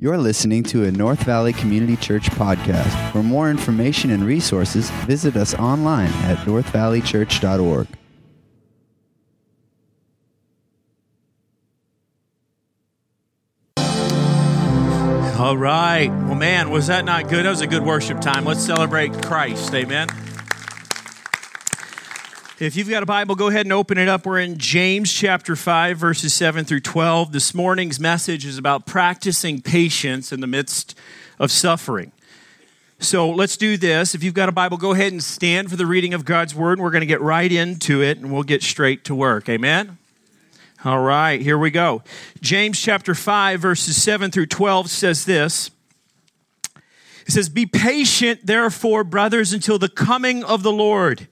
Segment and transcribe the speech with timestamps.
[0.00, 3.10] You're listening to a North Valley Community Church podcast.
[3.10, 7.88] For more information and resources, visit us online at northvalleychurch.org.
[15.36, 16.08] All right.
[16.08, 17.44] Well, man, was that not good?
[17.44, 18.44] That was a good worship time.
[18.44, 19.74] Let's celebrate Christ.
[19.74, 20.06] Amen.
[22.60, 24.26] If you've got a Bible, go ahead and open it up.
[24.26, 27.30] We're in James chapter 5, verses 7 through 12.
[27.30, 30.98] This morning's message is about practicing patience in the midst
[31.38, 32.10] of suffering.
[32.98, 34.16] So let's do this.
[34.16, 36.78] If you've got a Bible, go ahead and stand for the reading of God's word.
[36.78, 39.48] And we're going to get right into it and we'll get straight to work.
[39.48, 39.96] Amen.
[40.84, 42.02] All right, here we go.
[42.40, 45.70] James chapter 5, verses 7 through 12 says this.
[47.24, 51.28] It says, Be patient, therefore, brothers, until the coming of the Lord.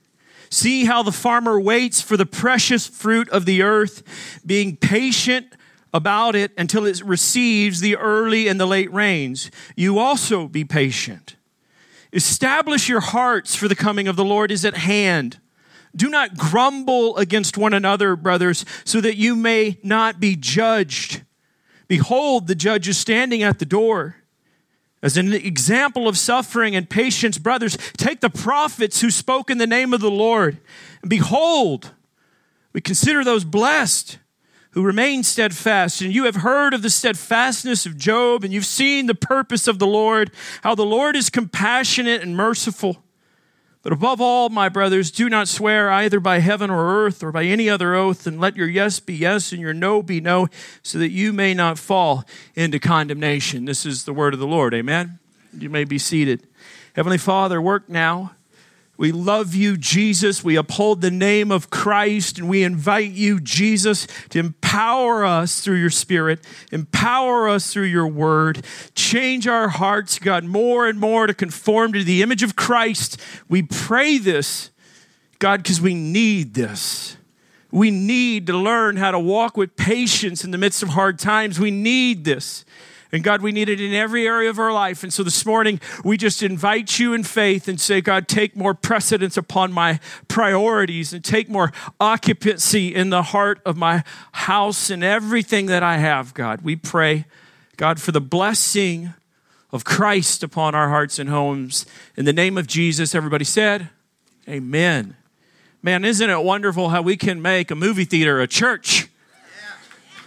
[0.51, 5.55] See how the farmer waits for the precious fruit of the earth, being patient
[5.93, 9.51] about it until it receives the early and the late rains.
[9.77, 11.37] You also be patient.
[12.13, 15.39] Establish your hearts, for the coming of the Lord is at hand.
[15.95, 21.23] Do not grumble against one another, brothers, so that you may not be judged.
[21.89, 24.17] Behold, the judge is standing at the door.
[25.03, 29.67] As an example of suffering and patience, brothers, take the prophets who spoke in the
[29.67, 30.59] name of the Lord.
[31.03, 31.93] And behold,
[32.73, 34.19] we consider those blessed
[34.71, 36.03] who remain steadfast.
[36.03, 39.79] And you have heard of the steadfastness of Job, and you've seen the purpose of
[39.79, 40.31] the Lord,
[40.63, 43.03] how the Lord is compassionate and merciful.
[43.87, 47.45] But above all, my brothers, do not swear either by heaven or earth or by
[47.45, 50.49] any other oath, and let your yes be yes and your no be no,
[50.83, 52.25] so that you may not fall
[52.57, 53.65] into condemnation.
[53.65, 54.75] This is the word of the Lord.
[54.75, 55.21] Amen.
[55.57, 56.49] You may be seated.
[56.97, 58.33] Heavenly Father, work now.
[58.99, 60.43] We love you, Jesus.
[60.43, 65.77] We uphold the name of Christ, and we invite you, Jesus, to empower us through
[65.77, 66.41] your Spirit,
[66.73, 72.05] empower us through your word, change our hearts, God, more and more to conform to
[72.05, 73.21] the image of Christ.
[73.49, 74.71] We pray this,
[75.39, 77.17] God, because we need this.
[77.71, 81.59] We need to learn how to walk with patience in the midst of hard times.
[81.59, 82.65] We need this.
[83.17, 85.03] And God, we need it in every area of our life.
[85.03, 88.75] And so this morning, we just invite you in faith and say, God, take more
[88.75, 95.03] precedence upon my priorities and take more occupancy in the heart of my house and
[95.03, 96.61] everything that I have, God.
[96.61, 97.25] We pray,
[97.79, 99.15] God, for the blessing
[99.73, 101.87] of Christ upon our hearts and homes.
[102.19, 103.89] In the name of Jesus, everybody said,
[104.47, 105.17] Amen.
[105.81, 109.09] Man, isn't it wonderful how we can make a movie theater a church?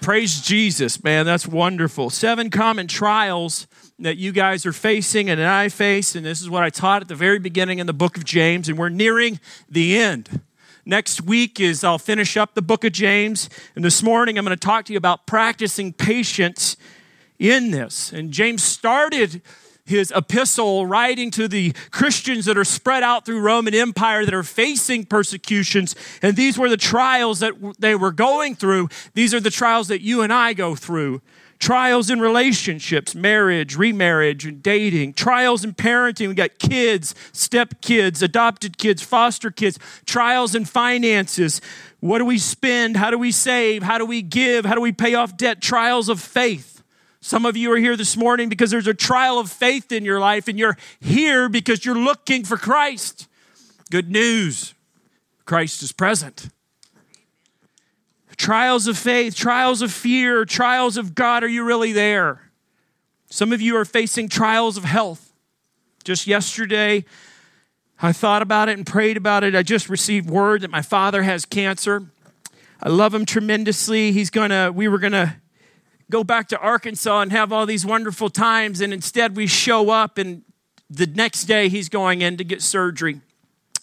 [0.02, 1.26] Praise Jesus, man.
[1.26, 2.10] That's wonderful.
[2.10, 3.68] Seven common trials
[4.00, 7.10] that you guys are facing and I face, and this is what I taught at
[7.10, 10.40] the very beginning in the book of James, and we're nearing the end.
[10.86, 14.58] Next week is I'll finish up the book of James, and this morning I'm going
[14.58, 16.78] to talk to you about practicing patience
[17.38, 18.14] in this.
[18.14, 19.42] And James started
[19.90, 24.44] his epistle writing to the Christians that are spread out through Roman Empire that are
[24.44, 25.96] facing persecutions.
[26.22, 28.90] And these were the trials that they were going through.
[29.16, 31.22] These are the trials that you and I go through.
[31.58, 35.14] Trials in relationships, marriage, remarriage, and dating.
[35.14, 36.30] Trials in parenting.
[36.30, 39.78] We got kids, step kids, adopted kids, foster kids.
[40.06, 41.60] Trials in finances.
[42.00, 42.96] What do we spend?
[42.96, 43.84] How do we save?
[43.84, 44.64] How do we give?
[44.64, 45.62] How do we pay off debt?
[45.62, 46.79] Trials of faith.
[47.22, 50.20] Some of you are here this morning because there's a trial of faith in your
[50.20, 53.28] life, and you're here because you're looking for Christ.
[53.92, 54.74] Good news
[55.46, 56.50] Christ is present.
[58.38, 62.50] Trials of faith, trials of fear, trials of God, are you really there?
[63.30, 65.34] Some of you are facing trials of health.
[66.06, 67.04] Just yesterday,
[68.02, 69.56] I thought about it and prayed about it.
[69.56, 72.06] I just received word that my father has cancer.
[72.82, 74.14] I love him tremendously.
[74.14, 75.39] He's gonna, we were gonna
[76.10, 78.82] go back to Arkansas and have all these wonderful times.
[78.82, 80.44] And instead, we show up, and
[80.90, 83.22] the next day, he's going in to get surgery.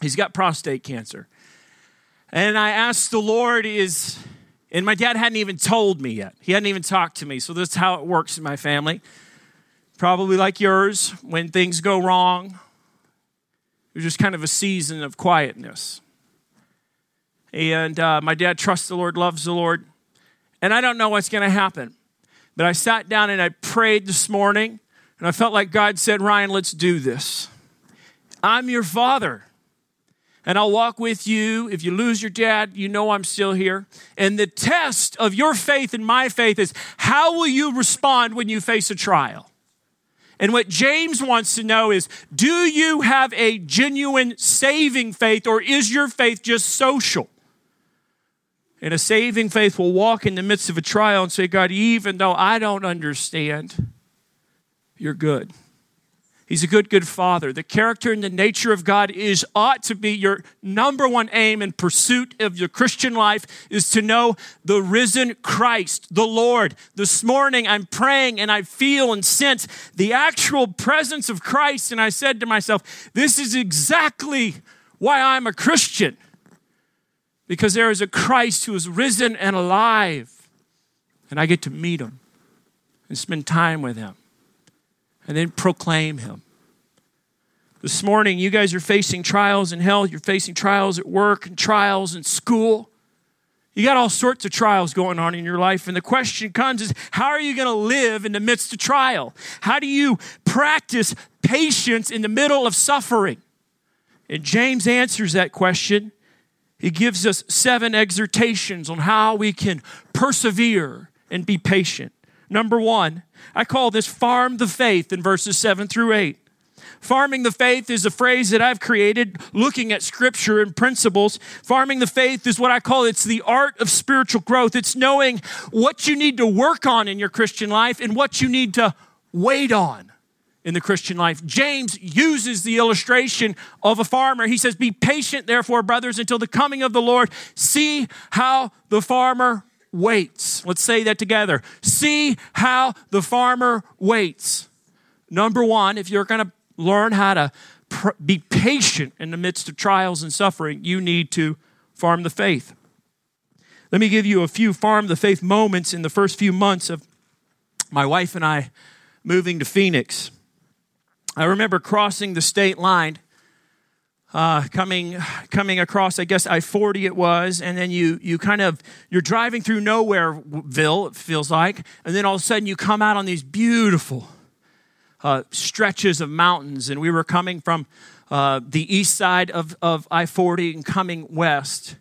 [0.01, 1.29] He's got prostate cancer.
[2.31, 4.19] And I asked the Lord, is,
[4.71, 6.35] and my dad hadn't even told me yet.
[6.41, 7.39] He hadn't even talked to me.
[7.39, 9.01] So that's how it works in my family.
[9.97, 12.59] Probably like yours, when things go wrong,
[13.95, 16.03] it was just kind of a season of quietness.
[17.53, 19.87] And uh, my dad trusts the Lord, loves the Lord.
[20.61, 21.96] And I don't know what's going to happen.
[22.57, 24.81] But I sat down and I prayed this morning,
[25.19, 27.49] and I felt like God said, Ryan, let's do this.
[28.43, 29.45] I'm your father,
[30.45, 31.69] and I'll walk with you.
[31.69, 33.87] If you lose your dad, you know I'm still here.
[34.17, 38.49] And the test of your faith and my faith is how will you respond when
[38.49, 39.51] you face a trial?
[40.39, 45.61] And what James wants to know is do you have a genuine saving faith, or
[45.61, 47.29] is your faith just social?
[48.83, 51.71] And a saving faith will walk in the midst of a trial and say, God,
[51.71, 53.91] even though I don't understand,
[54.97, 55.53] you're good.
[56.47, 57.53] He's a good, good father.
[57.53, 61.61] The character and the nature of God is ought to be your number one aim
[61.61, 66.77] and pursuit of your Christian life is to know the risen Christ, the Lord.
[66.95, 71.91] This morning I'm praying and I feel and sense the actual presence of Christ.
[71.91, 74.57] And I said to myself, this is exactly
[74.99, 76.17] why I'm a Christian.
[77.49, 80.49] Because there is a Christ who is risen and alive.
[81.31, 82.21] And I get to meet him
[83.09, 84.15] and spend time with him
[85.27, 86.43] and then proclaim him.
[87.83, 91.57] This morning, you guys are facing trials in health, you're facing trials at work and
[91.57, 92.91] trials in school.
[93.75, 95.87] You got all sorts of trials going on in your life.
[95.87, 98.79] And the question comes is how are you going to live in the midst of
[98.79, 99.35] trial?
[99.61, 103.43] How do you practice patience in the middle of suffering?
[104.31, 106.11] And James answers that question.
[106.79, 109.83] He gives us seven exhortations on how we can
[110.13, 112.13] persevere and be patient.
[112.49, 113.23] Number one,
[113.55, 116.39] I call this farm the faith in verses seven through eight.
[117.01, 121.39] Farming the faith is a phrase that I've created looking at scripture and principles.
[121.63, 124.75] Farming the faith is what I call it's the art of spiritual growth.
[124.75, 125.41] It's knowing
[125.71, 128.95] what you need to work on in your Christian life and what you need to
[129.33, 130.13] wait on
[130.67, 131.47] in the Christian life.
[131.47, 133.55] James uses the illustration
[133.85, 134.49] of a farmer.
[134.49, 137.31] He says, Be patient, therefore, brothers, until the coming of the Lord.
[137.55, 140.67] See how the farmer waits.
[140.67, 141.63] Let's say that together.
[141.83, 144.69] See how the farmer waits.
[145.31, 147.53] Number one, if you're going to learn how to
[147.89, 151.57] pr- be patient in the midst of trials and suffering, you need to
[151.95, 152.75] farm the faith.
[153.93, 156.91] Let me give you a few farm the faith moments in the first few months
[156.91, 157.07] of
[157.89, 158.71] my wife and I
[159.23, 160.33] moving to Phoenix.
[161.37, 163.19] I remember crossing the state line
[164.33, 165.17] uh, coming
[165.51, 169.23] coming across, I guess I forty it was, and then you you kind of you're
[169.23, 173.17] driving through nowhereville, it feels like, and then all of a sudden you come out
[173.17, 174.29] on these beautiful
[175.23, 177.87] uh, stretches of mountains, and we were coming from
[178.31, 181.97] uh, the east side of of I forty and coming west,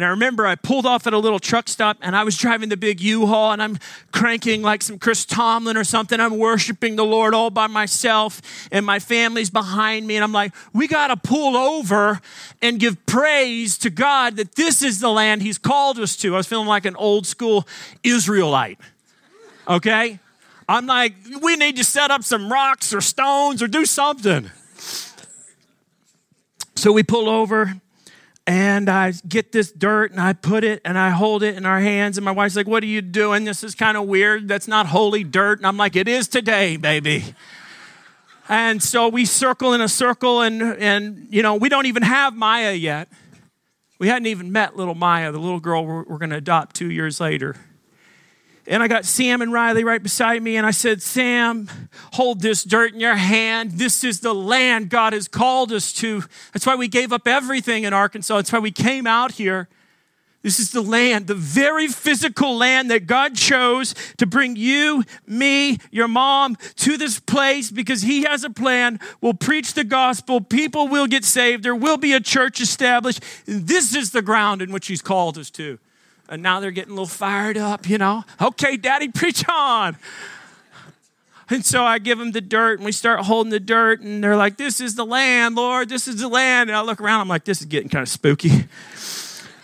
[0.00, 2.70] and I remember I pulled off at a little truck stop and I was driving
[2.70, 3.78] the big U Haul and I'm
[4.12, 6.18] cranking like some Chris Tomlin or something.
[6.18, 8.40] I'm worshiping the Lord all by myself
[8.72, 10.16] and my family's behind me.
[10.16, 12.18] And I'm like, we got to pull over
[12.62, 16.32] and give praise to God that this is the land He's called us to.
[16.32, 17.68] I was feeling like an old school
[18.02, 18.78] Israelite.
[19.68, 20.18] Okay?
[20.66, 21.12] I'm like,
[21.42, 24.50] we need to set up some rocks or stones or do something.
[26.74, 27.74] So we pull over
[28.50, 31.78] and I get this dirt and I put it and I hold it in our
[31.78, 32.18] hands.
[32.18, 33.44] And my wife's like, What are you doing?
[33.44, 34.48] This is kind of weird.
[34.48, 35.60] That's not holy dirt.
[35.60, 37.36] And I'm like, It is today, baby.
[38.48, 42.34] And so we circle in a circle, and, and you know, we don't even have
[42.34, 43.08] Maya yet.
[44.00, 46.90] We hadn't even met little Maya, the little girl we're, we're going to adopt two
[46.90, 47.54] years later.
[48.70, 51.68] And I got Sam and Riley right beside me, and I said, Sam,
[52.12, 53.72] hold this dirt in your hand.
[53.72, 56.22] This is the land God has called us to.
[56.52, 58.36] That's why we gave up everything in Arkansas.
[58.36, 59.68] That's why we came out here.
[60.42, 65.78] This is the land, the very physical land that God chose to bring you, me,
[65.90, 69.00] your mom to this place because He has a plan.
[69.20, 70.40] We'll preach the gospel.
[70.40, 71.64] People will get saved.
[71.64, 73.20] There will be a church established.
[73.46, 75.80] This is the ground in which He's called us to.
[76.30, 78.24] And now they're getting a little fired up, you know.
[78.40, 79.96] Okay, daddy, preach on.
[81.50, 84.36] And so I give them the dirt and we start holding the dirt and they're
[84.36, 86.70] like, This is the land, Lord, this is the land.
[86.70, 88.68] And I look around, I'm like, This is getting kind of spooky.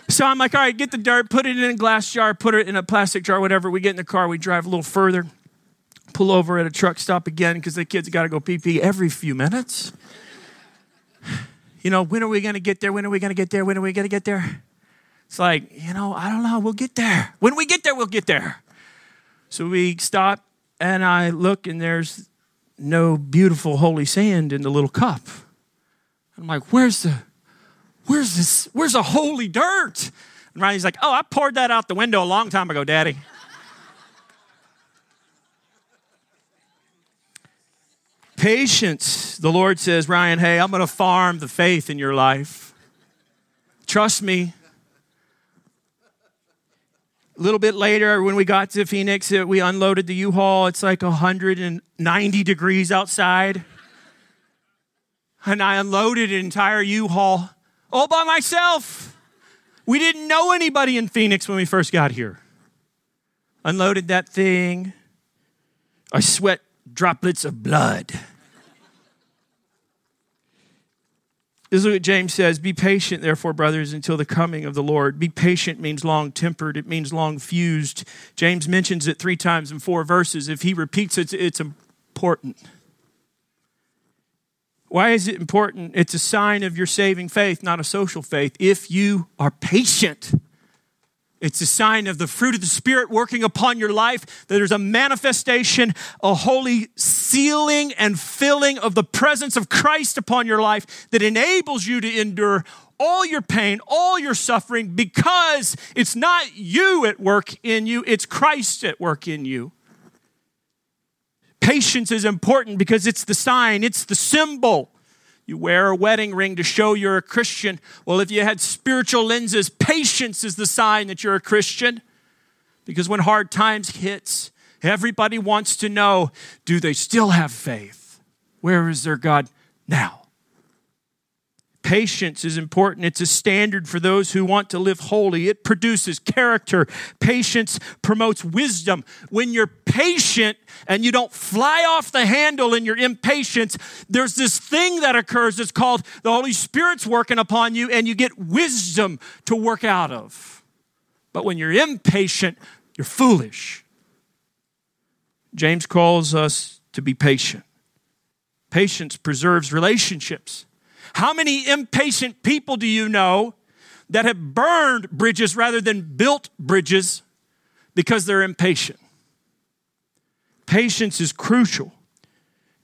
[0.09, 2.53] So I'm like, All right, get the dirt, put it in a glass jar, put
[2.53, 3.71] it in a plastic jar, whatever.
[3.71, 5.25] We get in the car, we drive a little further,
[6.11, 8.81] pull over at a truck stop again because the kids got to go pee pee
[8.81, 9.93] every few minutes.
[11.81, 12.91] You know, when are we going to get there?
[12.91, 13.63] When are we going to get there?
[13.63, 14.61] When are we going to get there?
[15.27, 16.59] It's like, you know, I don't know.
[16.59, 17.35] We'll get there.
[17.39, 18.63] When we get there, we'll get there.
[19.49, 20.43] So we stop
[20.79, 22.29] and I look and there's
[22.77, 25.21] no beautiful holy sand in the little cup.
[26.37, 27.23] I'm like, where's the,
[28.05, 30.11] where's this, where's the holy dirt?
[30.53, 33.17] And Riley's like, oh, I poured that out the window a long time ago, Daddy.
[38.37, 42.73] Patience, the Lord says, Ryan, hey, I'm going to farm the faith in your life.
[43.87, 44.53] Trust me,
[47.37, 50.67] a little bit later, when we got to Phoenix, uh, we unloaded the U Haul.
[50.67, 53.63] It's like 190 degrees outside.
[55.45, 57.49] And I unloaded an entire U Haul
[57.91, 59.15] all by myself.
[59.85, 62.39] We didn't know anybody in Phoenix when we first got here.
[63.63, 64.93] Unloaded that thing.
[66.11, 68.13] I sweat droplets of blood.
[71.69, 75.19] This is what James says Be patient, therefore, brothers, until the coming of the Lord.
[75.19, 78.03] Be patient means long tempered, it means long fused.
[78.35, 80.49] James mentions it three times in four verses.
[80.49, 82.57] If he repeats it, it's important?
[84.89, 85.91] Why is it important?
[85.95, 88.55] It's a sign of your saving faith, not a social faith.
[88.57, 90.31] If you are patient,
[91.39, 94.71] it's a sign of the fruit of the Spirit working upon your life, that there's
[94.71, 101.09] a manifestation, a holy sealing and filling of the presence of Christ upon your life
[101.11, 102.65] that enables you to endure
[102.99, 108.25] all your pain, all your suffering, because it's not you at work in you, it's
[108.25, 109.71] Christ at work in you.
[111.59, 114.89] Patience is important because it's the sign, it's the symbol.
[115.47, 117.79] You wear a wedding ring to show you're a Christian.
[118.05, 122.01] Well, if you had spiritual lenses, patience is the sign that you're a Christian.
[122.83, 124.51] Because when hard times hits,
[124.83, 126.31] everybody wants to know,
[126.65, 128.19] do they still have faith?
[128.59, 129.49] Where is their God
[129.87, 130.26] now?
[131.87, 133.05] Patience is important.
[133.05, 135.47] It's a standard for those who want to live holy.
[135.47, 136.85] It produces character.
[137.21, 139.05] Patience promotes wisdom.
[139.29, 143.77] When you're patient and you don't fly off the handle in your impatience,
[144.09, 148.15] there's this thing that occurs It's called the Holy Spirit's working upon you and you
[148.15, 150.65] get wisdom to work out of.
[151.31, 152.57] But when you're impatient,
[152.97, 153.85] you're foolish.
[155.55, 157.63] James calls us to be patient.
[158.71, 160.65] Patience preserves relationships.
[161.13, 163.53] How many impatient people do you know
[164.09, 167.21] that have burned bridges rather than built bridges
[167.95, 168.99] because they're impatient?
[170.65, 171.93] Patience is crucial.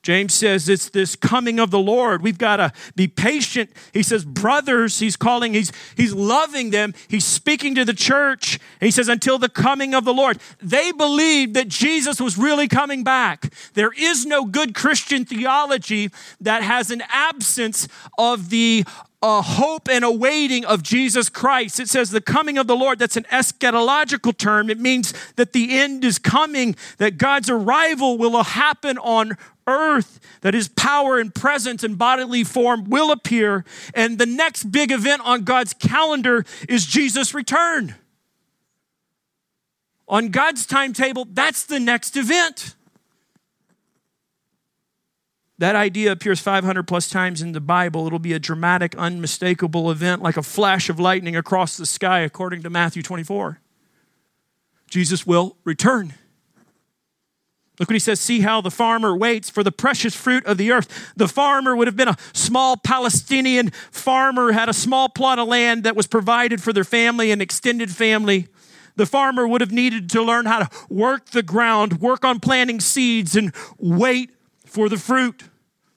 [0.04, 2.22] James says it's this coming of the Lord.
[2.22, 3.72] We've got to be patient.
[3.94, 6.94] He says, brothers, he's calling, he's, he's loving them.
[7.08, 8.60] He's speaking to the church.
[8.82, 10.40] He says, until the coming of the Lord.
[10.62, 13.54] They believed that Jesus was really coming back.
[13.76, 18.84] There is no good Christian theology that has an absence of the
[19.24, 21.80] a hope and a waiting of Jesus Christ.
[21.80, 23.00] It says the coming of the Lord.
[23.00, 24.70] That's an eschatological term.
[24.70, 30.54] It means that the end is coming, that God's arrival will happen on earth, that
[30.54, 33.66] his power and presence and bodily form will appear.
[33.94, 37.96] And the next big event on God's calendar is Jesus' return.
[40.08, 42.76] On God's timetable, that's the next event.
[45.60, 48.06] That idea appears 500 plus times in the Bible.
[48.06, 52.64] It'll be a dramatic, unmistakable event like a flash of lightning across the sky, according
[52.64, 53.60] to Matthew 24.
[54.90, 56.16] Jesus will return.
[57.80, 60.72] Look what he says see how the farmer waits for the precious fruit of the
[60.72, 61.14] earth.
[61.16, 65.84] The farmer would have been a small Palestinian farmer, had a small plot of land
[65.84, 68.48] that was provided for their family and extended family.
[68.96, 72.80] The farmer would have needed to learn how to work the ground, work on planting
[72.80, 74.30] seeds, and wait
[74.66, 75.44] for the fruit.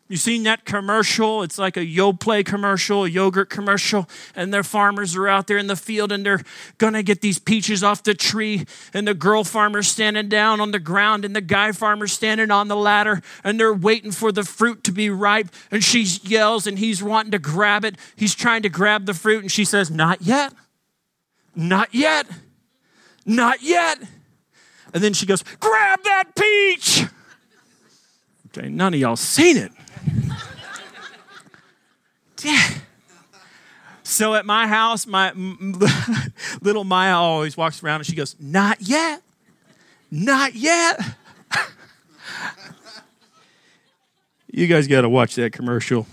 [0.08, 1.42] You seen that commercial?
[1.42, 5.66] It's like a Yoplait commercial, a yogurt commercial, and their farmers are out there in
[5.66, 6.42] the field and they're
[6.78, 10.78] gonna get these peaches off the tree, and the girl farmer's standing down on the
[10.78, 14.84] ground, and the guy farmer's standing on the ladder, and they're waiting for the fruit
[14.84, 17.96] to be ripe, and she yells, and he's wanting to grab it.
[18.14, 20.52] He's trying to grab the fruit, and she says, Not yet,
[21.56, 22.26] not yet,
[23.25, 23.98] not yet.
[24.94, 27.06] And then she goes, Grab that peach.
[28.46, 29.72] Okay, none of y'all seen it.
[34.07, 35.33] So at my house, my
[36.62, 39.21] little Maya always walks around and she goes, Not yet.
[40.12, 41.00] Not yet.
[44.52, 46.07] you guys got to watch that commercial.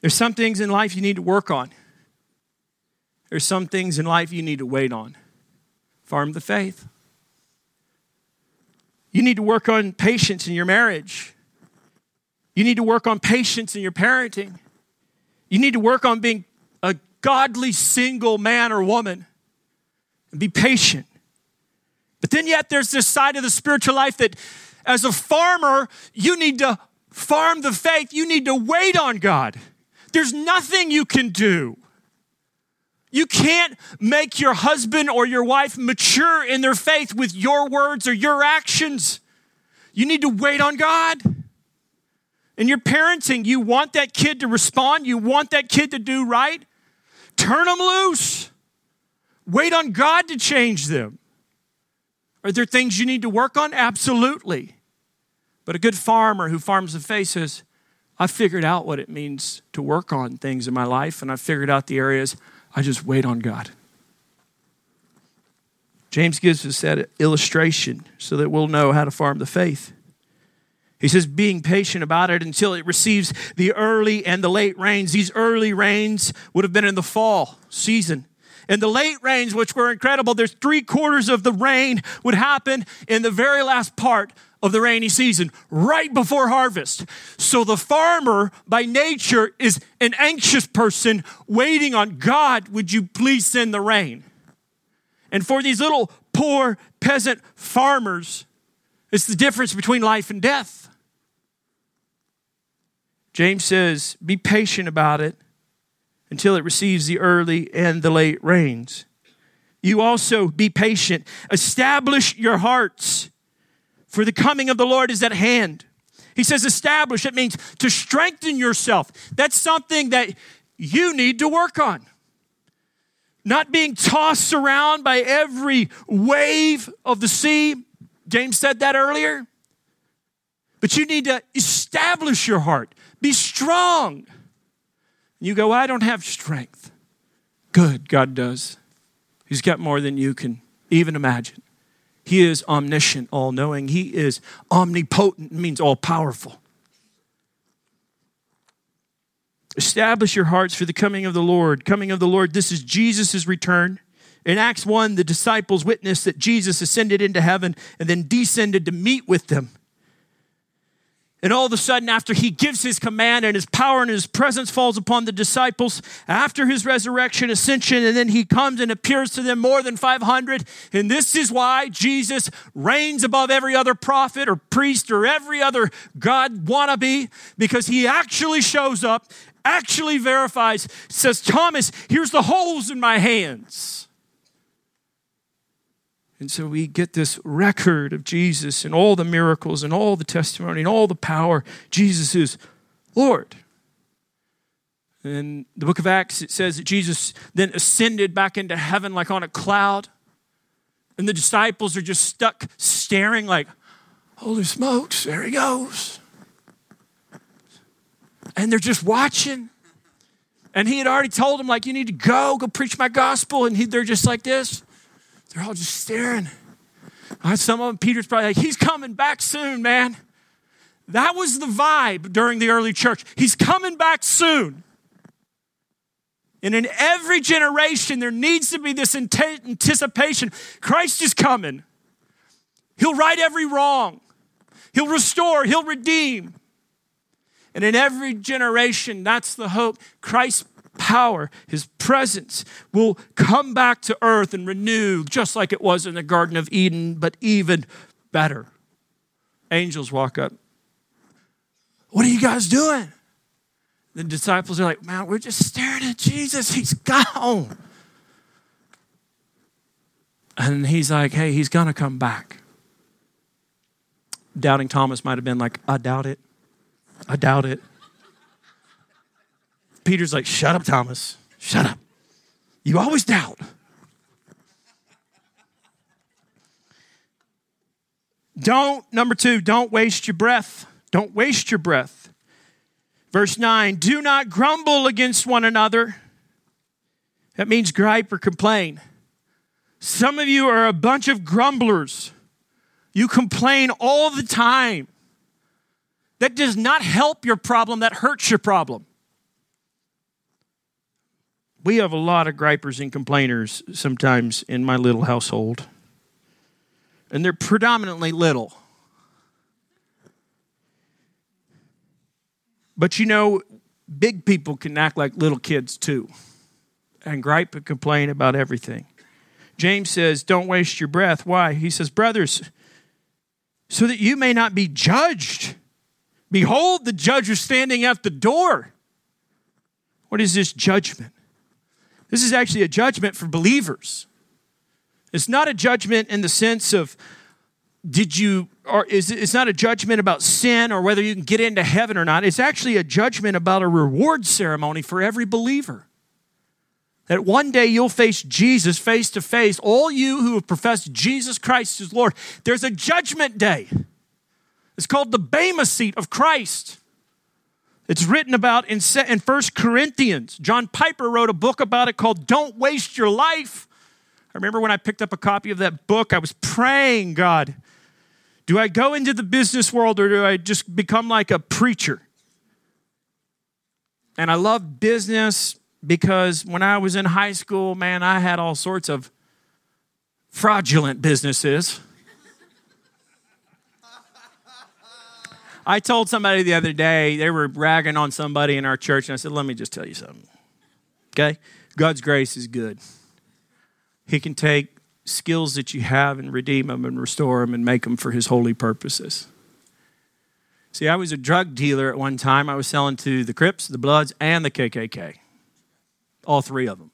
[0.00, 1.70] There's some things in life you need to work on.
[3.28, 5.14] There's some things in life you need to wait on.
[6.04, 6.88] Farm the faith.
[9.12, 11.33] You need to work on patience in your marriage.
[12.54, 14.58] You need to work on patience in your parenting.
[15.48, 16.44] You need to work on being
[16.82, 19.26] a godly single man or woman
[20.30, 21.06] and be patient.
[22.20, 24.36] But then, yet, there's this side of the spiritual life that
[24.86, 26.78] as a farmer, you need to
[27.10, 28.12] farm the faith.
[28.12, 29.56] You need to wait on God.
[30.12, 31.76] There's nothing you can do.
[33.10, 38.08] You can't make your husband or your wife mature in their faith with your words
[38.08, 39.20] or your actions.
[39.92, 41.22] You need to wait on God.
[42.56, 46.26] In your parenting, you want that kid to respond, you want that kid to do
[46.26, 46.64] right.
[47.36, 48.50] Turn them loose.
[49.46, 51.18] Wait on God to change them.
[52.44, 53.74] Are there things you need to work on?
[53.74, 54.76] Absolutely.
[55.64, 57.62] But a good farmer who farms the faith says,
[58.18, 61.36] I figured out what it means to work on things in my life, and I
[61.36, 62.36] figured out the areas
[62.76, 63.70] I just wait on God.
[66.10, 69.92] James gives us that illustration so that we'll know how to farm the faith.
[71.04, 75.12] He says, being patient about it until it receives the early and the late rains.
[75.12, 78.24] These early rains would have been in the fall season.
[78.70, 82.86] And the late rains, which were incredible, there's three quarters of the rain would happen
[83.06, 84.32] in the very last part
[84.62, 87.04] of the rainy season, right before harvest.
[87.36, 93.44] So the farmer by nature is an anxious person waiting on God, would you please
[93.44, 94.24] send the rain?
[95.30, 98.46] And for these little poor peasant farmers,
[99.12, 100.80] it's the difference between life and death.
[103.34, 105.36] James says, be patient about it
[106.30, 109.04] until it receives the early and the late rains.
[109.82, 111.26] You also be patient.
[111.50, 113.30] Establish your hearts,
[114.06, 115.84] for the coming of the Lord is at hand.
[116.34, 117.26] He says, establish.
[117.26, 119.10] It means to strengthen yourself.
[119.34, 120.30] That's something that
[120.76, 122.06] you need to work on.
[123.44, 127.84] Not being tossed around by every wave of the sea.
[128.26, 129.46] James said that earlier.
[130.80, 132.94] But you need to establish your heart,
[133.24, 134.26] be strong.
[135.40, 136.92] You go, I don't have strength.
[137.72, 138.76] Good, God does.
[139.46, 141.62] He's got more than you can even imagine.
[142.22, 143.88] He is omniscient, all knowing.
[143.88, 146.60] He is omnipotent, means all powerful.
[149.74, 151.86] Establish your hearts for the coming of the Lord.
[151.86, 154.00] Coming of the Lord, this is Jesus' return.
[154.44, 158.92] In Acts 1, the disciples witnessed that Jesus ascended into heaven and then descended to
[158.92, 159.70] meet with them.
[161.44, 164.26] And all of a sudden, after he gives his command and his power and his
[164.26, 169.30] presence falls upon the disciples, after his resurrection, ascension, and then he comes and appears
[169.32, 170.64] to them more than 500.
[170.94, 175.90] And this is why Jesus reigns above every other prophet or priest or every other
[176.18, 179.30] God wannabe, because he actually shows up,
[179.66, 184.08] actually verifies, says, Thomas, here's the holes in my hands.
[186.44, 190.24] And so we get this record of Jesus and all the miracles and all the
[190.24, 191.64] testimony and all the power.
[191.90, 192.58] Jesus is
[193.14, 193.56] Lord.
[195.24, 199.30] In the book of Acts, it says that Jesus then ascended back into heaven like
[199.30, 200.08] on a cloud.
[201.16, 203.66] And the disciples are just stuck staring, like,
[204.36, 206.20] holy smokes, there he goes.
[208.54, 209.70] And they're just watching.
[210.74, 213.64] And he had already told them, like, you need to go, go preach my gospel.
[213.64, 214.83] And he, they're just like this.
[215.54, 216.48] They're all just staring.
[217.54, 220.16] Some of them, Peter's probably like, he's coming back soon, man.
[221.08, 223.24] That was the vibe during the early church.
[223.36, 224.82] He's coming back soon.
[226.62, 231.82] And in every generation, there needs to be this anticipation Christ is coming.
[232.96, 234.20] He'll right every wrong,
[234.92, 236.54] He'll restore, He'll redeem.
[237.74, 239.98] And in every generation, that's the hope.
[240.20, 240.64] Christ
[240.98, 246.14] power, his presence will come back to earth and renew, just like it was in
[246.14, 247.84] the Garden of Eden, but even
[248.32, 248.66] better.
[249.70, 250.52] Angels walk up.
[252.10, 253.12] What are you guys doing?
[254.14, 256.72] The disciples are like, Man, we're just staring at Jesus.
[256.72, 257.76] He's gone.
[260.56, 262.58] And he's like, Hey, he's going to come back.
[264.58, 266.38] Doubting Thomas might have been like, I doubt it.
[267.28, 267.80] I doubt it.
[270.04, 271.36] Peter's like, Shut up, Thomas.
[271.58, 271.98] Shut up.
[272.84, 273.58] You always doubt.
[278.56, 280.86] Don't, number two, don't waste your breath.
[281.10, 282.32] Don't waste your breath.
[283.32, 286.16] Verse 9, do not grumble against one another.
[287.56, 289.00] That means gripe or complain.
[289.98, 292.32] Some of you are a bunch of grumblers.
[293.12, 295.08] You complain all the time.
[296.38, 299.06] That does not help your problem, that hurts your problem
[301.84, 305.86] we have a lot of gripers and complainers sometimes in my little household.
[307.30, 308.72] And they're predominantly little.
[312.96, 313.60] But you know,
[314.18, 316.28] big people can act like little kids too
[317.24, 319.06] and gripe and complain about everything.
[319.76, 321.44] James says, Don't waste your breath.
[321.44, 321.74] Why?
[321.74, 322.70] He says, Brothers,
[323.88, 325.74] so that you may not be judged.
[326.50, 328.92] Behold, the judge is standing at the door.
[330.28, 331.33] What is this judgment?
[332.30, 334.26] This is actually a judgment for believers.
[335.32, 337.16] It's not a judgment in the sense of
[338.08, 341.60] did you or is it's not a judgment about sin or whether you can get
[341.60, 342.44] into heaven or not.
[342.44, 346.06] It's actually a judgment about a reward ceremony for every believer.
[347.26, 351.58] That one day you'll face Jesus face to face, all you who have professed Jesus
[351.58, 352.34] Christ as Lord.
[352.64, 353.88] There's a judgment day.
[354.98, 356.98] It's called the Bema seat of Christ.
[358.06, 360.58] It's written about in, in 1 Corinthians.
[360.58, 363.88] John Piper wrote a book about it called Don't Waste Your Life.
[364.54, 367.74] I remember when I picked up a copy of that book, I was praying, God,
[368.66, 372.22] do I go into the business world or do I just become like a preacher?
[374.36, 378.74] And I love business, because when I was in high school, man, I had all
[378.74, 379.30] sorts of
[380.50, 382.00] fraudulent businesses.
[385.86, 389.34] I told somebody the other day, they were ragging on somebody in our church, and
[389.34, 390.46] I said, Let me just tell you something.
[391.32, 391.58] Okay?
[391.96, 392.98] God's grace is good.
[394.26, 398.02] He can take skills that you have and redeem them and restore them and make
[398.02, 399.48] them for His holy purposes.
[400.92, 402.68] See, I was a drug dealer at one time.
[402.68, 405.36] I was selling to the Crips, the Bloods, and the KKK.
[406.46, 407.10] All three of them.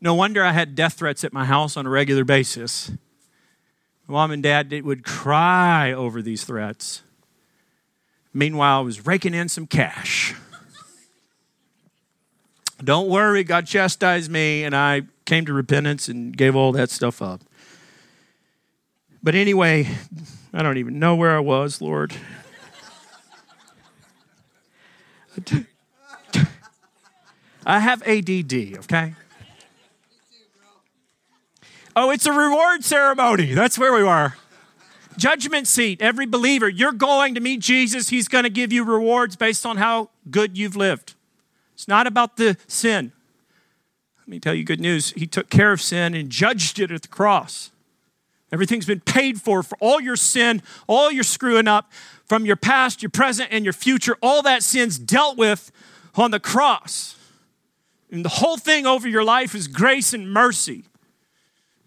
[0.00, 2.90] No wonder I had death threats at my house on a regular basis.
[4.06, 7.02] Mom and dad would cry over these threats.
[8.32, 10.34] Meanwhile, I was raking in some cash.
[12.82, 17.20] Don't worry, God chastised me, and I came to repentance and gave all that stuff
[17.20, 17.40] up.
[19.22, 19.88] But anyway,
[20.52, 22.14] I don't even know where I was, Lord.
[27.66, 29.14] I have ADD, okay?
[31.94, 33.54] Oh, it's a reward ceremony.
[33.54, 34.36] That's where we are.
[35.18, 36.00] Judgment seat.
[36.00, 38.08] Every believer, you're going to meet Jesus.
[38.08, 41.14] He's going to give you rewards based on how good you've lived.
[41.74, 43.12] It's not about the sin.
[44.20, 45.10] Let me tell you good news.
[45.12, 47.70] He took care of sin and judged it at the cross.
[48.50, 51.92] Everything's been paid for for all your sin, all your screwing up
[52.24, 54.16] from your past, your present, and your future.
[54.22, 55.70] All that sin's dealt with
[56.14, 57.16] on the cross.
[58.10, 60.84] And the whole thing over your life is grace and mercy.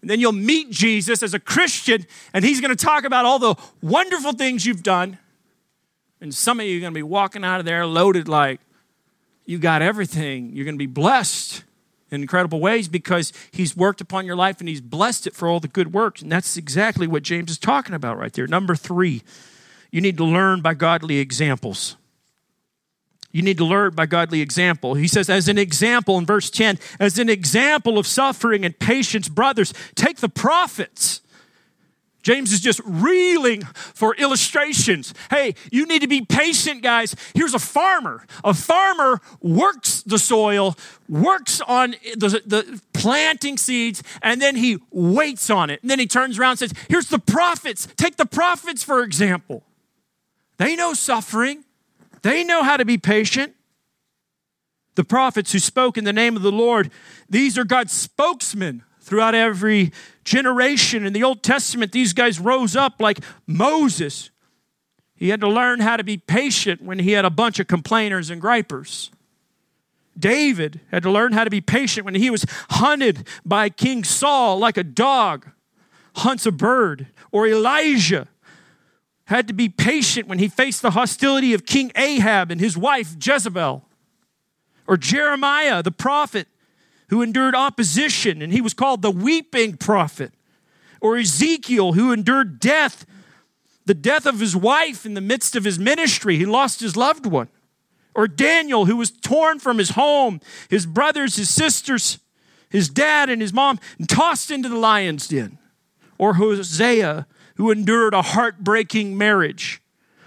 [0.02, 3.38] And then you'll meet Jesus as a Christian, and he's going to talk about all
[3.38, 5.18] the wonderful things you've done.
[6.20, 8.60] And some of you are going to be walking out of there loaded like
[9.46, 10.50] you got everything.
[10.54, 11.64] You're going to be blessed
[12.10, 15.60] in incredible ways because he's worked upon your life and he's blessed it for all
[15.60, 16.20] the good works.
[16.20, 18.46] And that's exactly what James is talking about right there.
[18.46, 19.22] Number three,
[19.90, 21.96] you need to learn by godly examples.
[23.32, 24.94] You need to learn by godly example.
[24.94, 29.28] He says, as an example in verse 10, as an example of suffering and patience,
[29.28, 31.22] brothers, take the prophets.
[32.22, 35.12] James is just reeling for illustrations.
[35.30, 37.16] Hey, you need to be patient, guys.
[37.34, 38.24] Here's a farmer.
[38.44, 40.76] A farmer works the soil,
[41.08, 45.82] works on the, the, planting seeds, and then he waits on it.
[45.82, 47.88] And then he turns around and says, Here's the prophets.
[47.96, 49.64] Take the prophets, for example.
[50.58, 51.64] They know suffering,
[52.22, 53.54] they know how to be patient.
[54.94, 56.90] The prophets who spoke in the name of the Lord,
[57.28, 59.92] these are God's spokesmen throughout every
[60.24, 61.06] generation.
[61.06, 64.30] In the Old Testament, these guys rose up like Moses.
[65.14, 68.28] He had to learn how to be patient when he had a bunch of complainers
[68.28, 69.10] and gripers.
[70.18, 74.58] David had to learn how to be patient when he was hunted by King Saul
[74.58, 75.50] like a dog
[76.16, 77.06] hunts a bird.
[77.30, 78.28] Or Elijah
[79.26, 83.14] had to be patient when he faced the hostility of King Ahab and his wife
[83.20, 83.84] Jezebel.
[84.86, 86.48] Or Jeremiah, the prophet,
[87.08, 90.32] who endured opposition and he was called the weeping prophet.
[91.00, 93.06] Or Ezekiel, who endured death,
[93.86, 96.36] the death of his wife in the midst of his ministry.
[96.36, 97.48] He lost his loved one.
[98.14, 102.18] Or Daniel, who was torn from his home, his brothers, his sisters,
[102.68, 105.58] his dad, and his mom, and tossed into the lion's den.
[106.18, 107.26] Or Hosea,
[107.56, 109.80] who endured a heartbreaking marriage,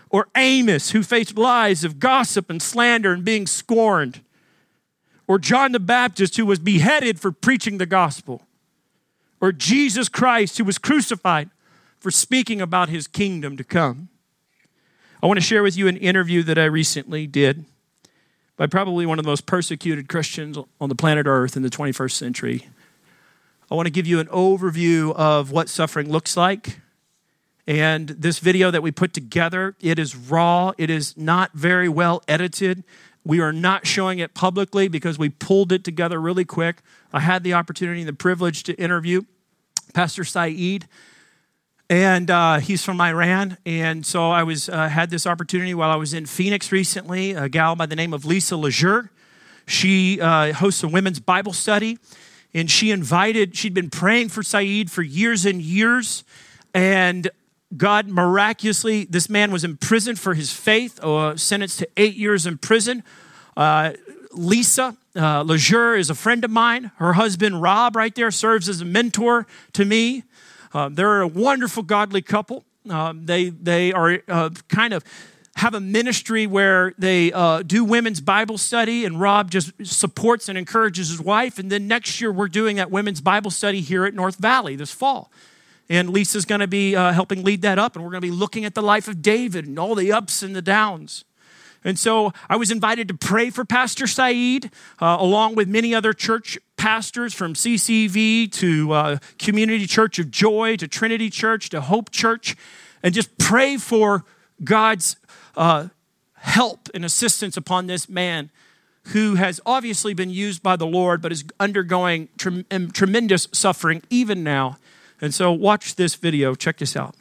[0.09, 4.21] or Amos, who faced lies of gossip and slander and being scorned,
[5.27, 8.43] or John the Baptist, who was beheaded for preaching the gospel,
[9.41, 11.49] or Jesus Christ, who was crucified
[11.99, 14.09] for speaking about his kingdom to come.
[15.23, 17.65] I want to share with you an interview that I recently did
[18.57, 22.11] by probably one of the most persecuted Christians on the planet Earth in the 21st
[22.11, 22.67] century.
[23.69, 26.79] I want to give you an overview of what suffering looks like
[27.67, 32.21] and this video that we put together, it is raw, it is not very well
[32.27, 32.83] edited.
[33.23, 36.77] We are not showing it publicly because we pulled it together really quick.
[37.11, 39.23] I had the opportunity and the privilege to interview
[39.95, 40.87] Pastor Saeed,
[41.89, 43.57] and uh, he's from Iran.
[43.65, 47.31] And so I was uh, had this opportunity while I was in Phoenix recently.
[47.31, 49.09] A gal by the name of Lisa Lejeune.
[49.65, 51.97] She uh, hosts a women's Bible study,
[52.53, 53.55] and she invited.
[53.55, 56.23] She'd been praying for Saeed for years and years,
[56.73, 57.31] and
[57.75, 62.57] God miraculously, this man was imprisoned for his faith, uh, sentenced to eight years in
[62.57, 63.03] prison.
[63.57, 63.93] Uh,
[64.31, 66.91] Lisa uh, Lejeune is a friend of mine.
[66.97, 70.23] Her husband, Rob, right there, serves as a mentor to me.
[70.73, 72.65] Uh, they're a wonderful, godly couple.
[72.89, 75.03] Uh, they, they are uh, kind of
[75.55, 80.57] have a ministry where they uh, do women's Bible study, and Rob just supports and
[80.57, 81.57] encourages his wife.
[81.57, 84.91] And then next year, we're doing that women's Bible study here at North Valley this
[84.91, 85.31] fall.
[85.87, 88.33] And Lisa's going to be uh, helping lead that up, and we're going to be
[88.33, 91.25] looking at the life of David and all the ups and the downs.
[91.83, 96.13] And so I was invited to pray for Pastor Saeed, uh, along with many other
[96.13, 102.09] church pastors from CCV to uh, Community Church of Joy to Trinity Church to Hope
[102.09, 102.55] Church,
[103.03, 104.25] and just pray for
[104.63, 105.17] God's
[105.55, 105.89] uh,
[106.33, 108.49] help and assistance upon this man
[109.09, 114.43] who has obviously been used by the Lord but is undergoing tre- tremendous suffering even
[114.43, 114.77] now.
[115.25, 116.53] And so, watch this video.
[116.53, 117.15] Check this out.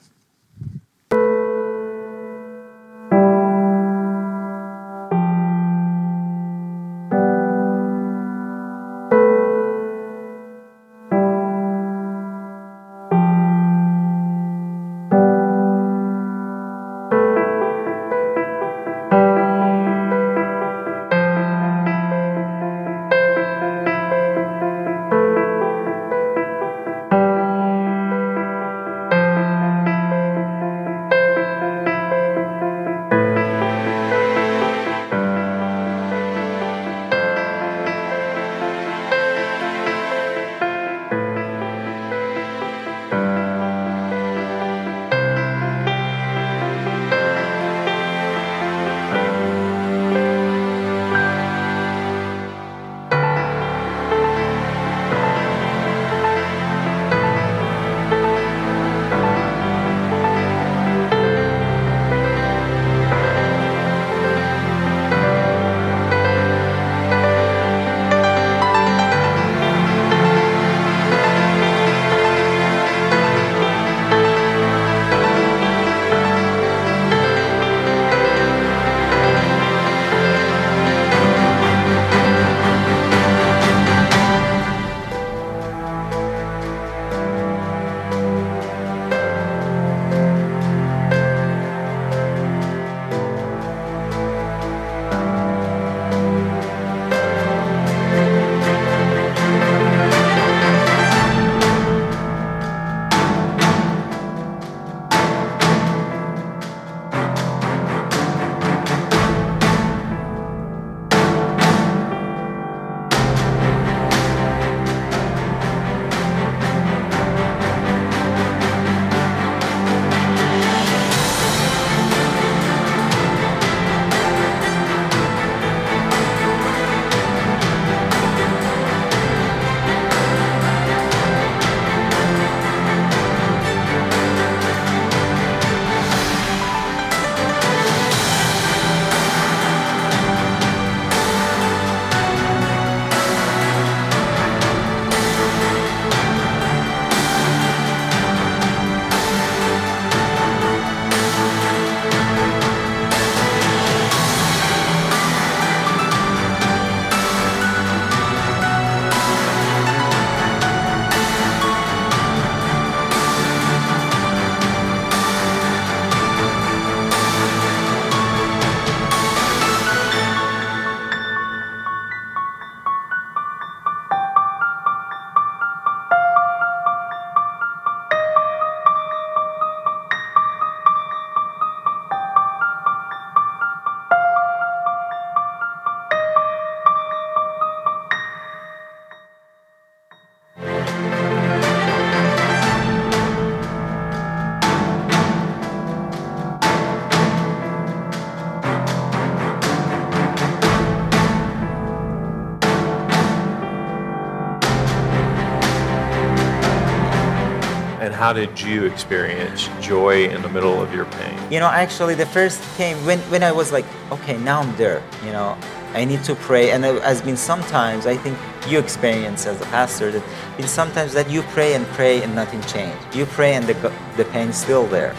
[208.24, 211.38] How did you experience joy in the middle of your pain?
[211.52, 215.02] You know, actually, the first came when, when I was like, okay, now I'm there.
[215.26, 215.58] You know,
[215.92, 216.70] I need to pray.
[216.70, 220.22] And it has been sometimes, I think you experience as a pastor, that
[220.56, 223.14] been sometimes that you pray and pray and nothing changed.
[223.14, 223.74] You pray and the,
[224.16, 225.14] the pain is still there.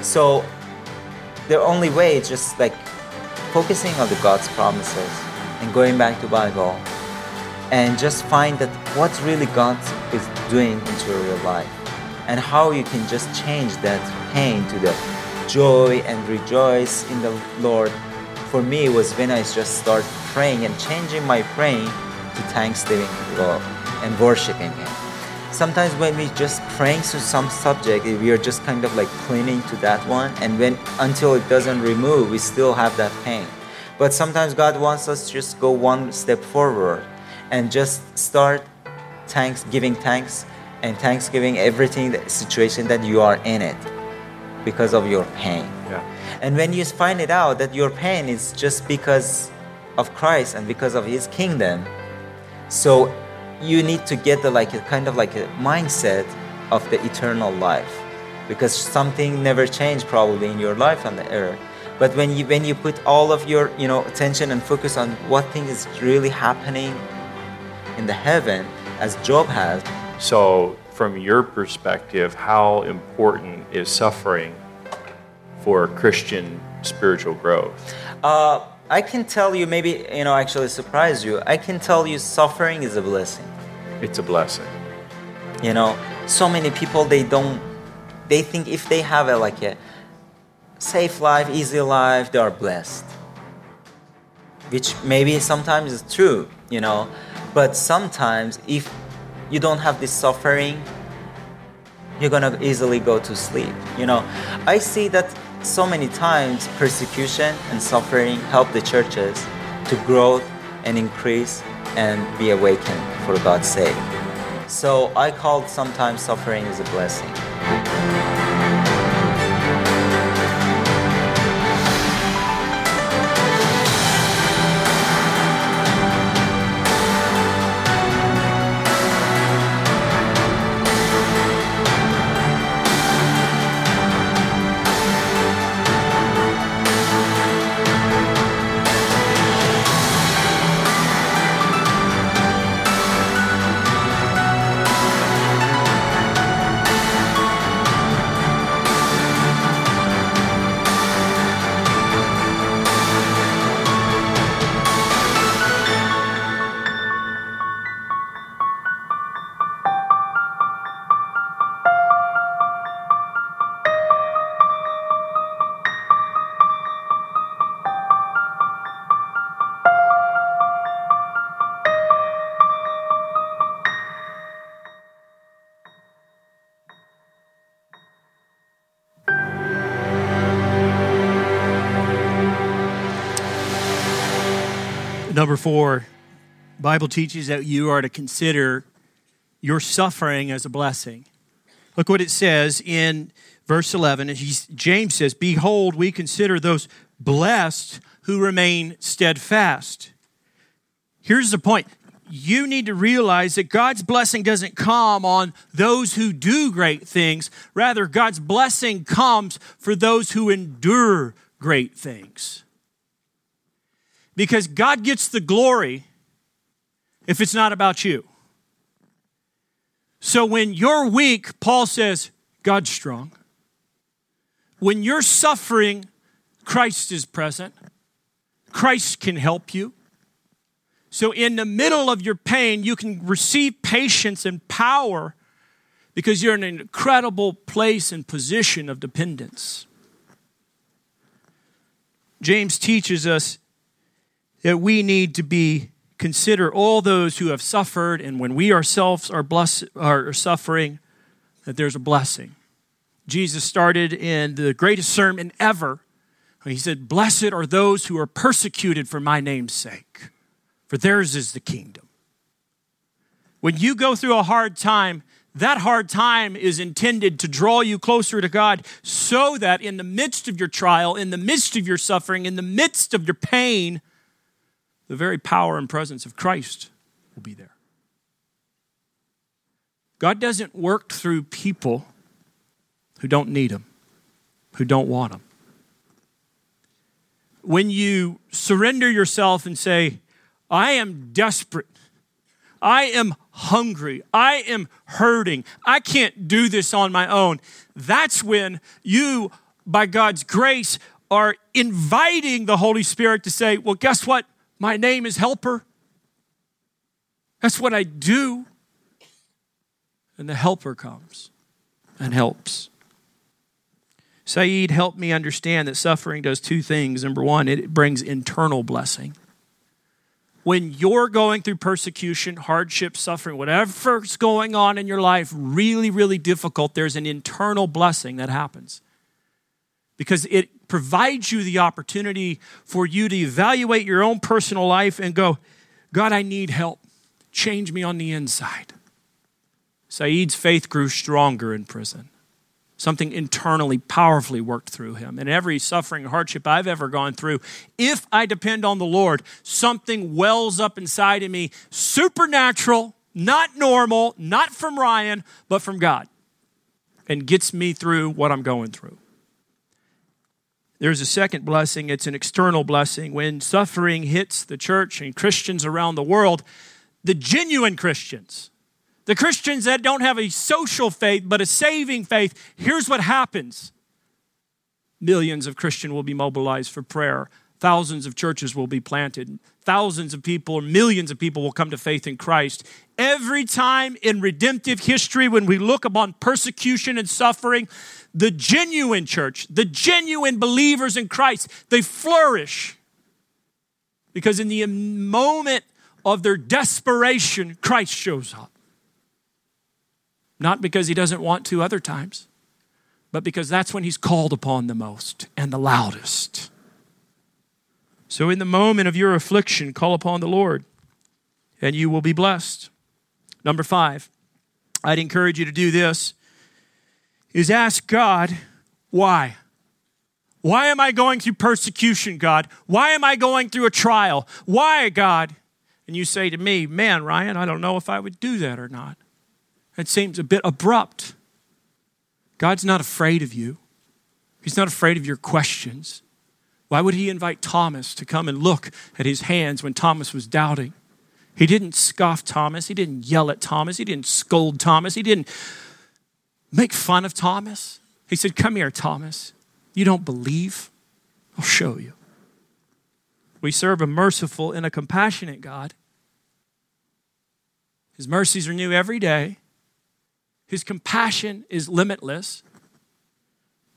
[0.00, 0.42] So
[1.48, 2.74] the only way is just like
[3.52, 5.12] focusing on the God's promises
[5.60, 6.80] and going back to Bible
[7.70, 9.76] and just find that what really God
[10.14, 11.77] is doing into your real life
[12.28, 14.00] and how you can just change that
[14.32, 14.94] pain to the
[15.48, 17.90] joy and rejoice in the Lord.
[18.52, 23.08] For me, it was when I just start praying and changing my praying to thanksgiving
[23.36, 23.62] Lord
[24.04, 24.88] and worshiping Him.
[25.50, 29.62] Sometimes when we just praying to some subject, we are just kind of like clinging
[29.62, 33.46] to that one, and when until it doesn't remove, we still have that pain.
[33.98, 37.02] But sometimes God wants us to just go one step forward
[37.50, 38.62] and just start
[39.26, 40.44] thanks, giving thanks
[40.82, 43.76] and thanksgiving everything the situation that you are in it
[44.64, 46.02] because of your pain Yeah.
[46.42, 49.50] And when you find it out that your pain is just because
[49.96, 51.84] of Christ and because of His kingdom,
[52.68, 53.12] so
[53.60, 56.26] you need to get the like a kind of like a mindset
[56.70, 58.00] of the eternal life,
[58.46, 61.58] because something never changed probably in your life on the earth.
[61.98, 65.10] But when you when you put all of your you know attention and focus on
[65.28, 66.94] what thing is really happening
[67.96, 68.66] in the heaven,
[69.00, 69.82] as Job has,
[70.18, 74.52] So, from your perspective, how important is suffering
[75.60, 77.94] for Christian spiritual growth?
[78.24, 81.40] Uh, I can tell you, maybe, you know, actually surprise you.
[81.46, 83.44] I can tell you suffering is a blessing.
[84.02, 84.66] It's a blessing.
[85.62, 87.60] You know, so many people, they don't,
[88.28, 89.76] they think if they have a, like a
[90.80, 93.04] safe life, easy life, they are blessed.
[94.70, 97.08] Which maybe sometimes is true, you know,
[97.54, 98.92] but sometimes if
[99.50, 100.82] you don't have this suffering,
[102.20, 103.74] you're gonna easily go to sleep.
[103.96, 104.24] You know,
[104.66, 109.44] I see that so many times persecution and suffering help the churches
[109.86, 110.40] to grow
[110.84, 111.62] and increase
[111.96, 113.96] and be awakened for God's sake.
[114.68, 117.47] So I call sometimes suffering is a blessing.
[185.38, 186.04] Number four,
[186.80, 188.84] Bible teaches that you are to consider
[189.60, 191.26] your suffering as a blessing.
[191.96, 193.30] Look what it says in
[193.64, 194.34] verse 11.
[194.34, 196.88] James says, Behold, we consider those
[197.20, 200.10] blessed who remain steadfast.
[201.20, 201.86] Here's the point
[202.28, 207.48] you need to realize that God's blessing doesn't come on those who do great things.
[207.74, 212.64] Rather, God's blessing comes for those who endure great things.
[214.38, 216.04] Because God gets the glory
[217.26, 218.24] if it's not about you.
[220.20, 222.30] So when you're weak, Paul says,
[222.62, 223.32] God's strong.
[224.78, 226.04] When you're suffering,
[226.64, 227.74] Christ is present.
[228.70, 229.92] Christ can help you.
[231.10, 235.34] So, in the middle of your pain, you can receive patience and power
[236.14, 239.86] because you're in an incredible place and position of dependence.
[242.40, 243.58] James teaches us
[244.62, 249.30] that we need to be consider all those who have suffered, and when we ourselves
[249.30, 250.98] are, bless, are suffering,
[251.64, 252.56] that there's a blessing.
[253.28, 256.00] Jesus started in the greatest sermon ever.
[256.64, 260.30] He said, Blessed are those who are persecuted for my name's sake
[260.88, 262.08] for theirs is the kingdom.
[263.60, 265.22] When you go through a hard time,
[265.54, 270.04] that hard time is intended to draw you closer to God so that in the
[270.04, 273.34] midst of your trial, in the midst of your suffering, in the midst of your
[273.34, 274.00] pain,
[275.08, 276.90] the very power and presence of Christ
[277.34, 277.74] will be there.
[280.18, 282.06] God doesn't work through people
[283.20, 283.84] who don't need Him,
[284.74, 285.40] who don't want Him.
[287.62, 290.18] When you surrender yourself and say,
[290.70, 291.86] I am desperate.
[292.80, 294.22] I am hungry.
[294.32, 295.64] I am hurting.
[295.84, 297.60] I can't do this on my own.
[297.96, 299.50] That's when you,
[299.86, 300.98] by God's grace,
[301.30, 304.46] are inviting the Holy Spirit to say, Well, guess what?
[304.78, 305.84] My name is Helper.
[307.60, 308.66] That's what I do.
[310.36, 311.50] And the Helper comes
[312.18, 312.90] and helps.
[314.44, 317.24] Saeed helped me understand that suffering does two things.
[317.24, 319.34] Number one, it brings internal blessing
[320.68, 326.36] when you're going through persecution, hardship, suffering, whatever's going on in your life, really, really
[326.36, 329.00] difficult, there's an internal blessing that happens.
[330.18, 335.34] Because it provides you the opportunity for you to evaluate your own personal life and
[335.34, 335.58] go,
[336.12, 336.98] God, I need help.
[337.52, 338.94] Change me on the inside.
[340.08, 342.30] Saeed's faith grew stronger in prison.
[342.96, 345.38] Something internally powerfully worked through him.
[345.38, 347.60] And every suffering hardship I've ever gone through,
[347.96, 354.34] if I depend on the Lord, something wells up inside of me, supernatural, not normal,
[354.36, 356.26] not from Ryan, but from God,
[357.28, 359.18] and gets me through what I'm going through.
[360.98, 363.32] There's a second blessing, it's an external blessing.
[363.32, 366.64] When suffering hits the church and Christians around the world,
[367.22, 368.70] the genuine Christians,
[369.26, 373.92] the Christians that don't have a social faith but a saving faith, here's what happens
[375.20, 377.50] millions of Christians will be mobilized for prayer.
[377.80, 379.58] Thousands of churches will be planted.
[379.82, 382.84] Thousands of people, or millions of people, will come to faith in Christ.
[383.16, 387.88] Every time in redemptive history, when we look upon persecution and suffering,
[388.34, 392.96] the genuine church, the genuine believers in Christ, they flourish.
[394.32, 395.84] Because in the moment
[396.24, 398.72] of their desperation, Christ shows up.
[400.58, 402.48] Not because he doesn't want to other times,
[403.30, 406.70] but because that's when he's called upon the most and the loudest.
[408.28, 410.84] So, in the moment of your affliction, call upon the Lord
[411.80, 412.90] and you will be blessed.
[413.64, 414.30] Number five,
[415.02, 416.34] I'd encourage you to do this
[417.54, 418.56] is ask God,
[419.10, 419.56] why?
[420.60, 422.68] Why am I going through persecution, God?
[422.86, 424.46] Why am I going through a trial?
[424.66, 425.54] Why, God?
[426.06, 428.78] And you say to me, man, Ryan, I don't know if I would do that
[428.78, 429.16] or not.
[429.96, 431.34] It seems a bit abrupt.
[432.58, 433.78] God's not afraid of you,
[434.62, 436.22] He's not afraid of your questions.
[436.88, 440.46] Why would He invite Thomas to come and look at his hands when Thomas was
[440.46, 440.94] doubting?
[441.54, 445.48] He didn't scoff Thomas, He didn't yell at Thomas, He didn't scold Thomas, He didn't
[446.72, 448.00] make fun of Thomas.
[448.28, 449.52] He said, Come here, Thomas.
[449.94, 450.90] You don't believe?
[451.56, 452.12] I'll show you.
[453.60, 455.94] We serve a merciful and a compassionate God.
[458.16, 459.58] His mercies are new every day.
[460.66, 462.62] His compassion is limitless.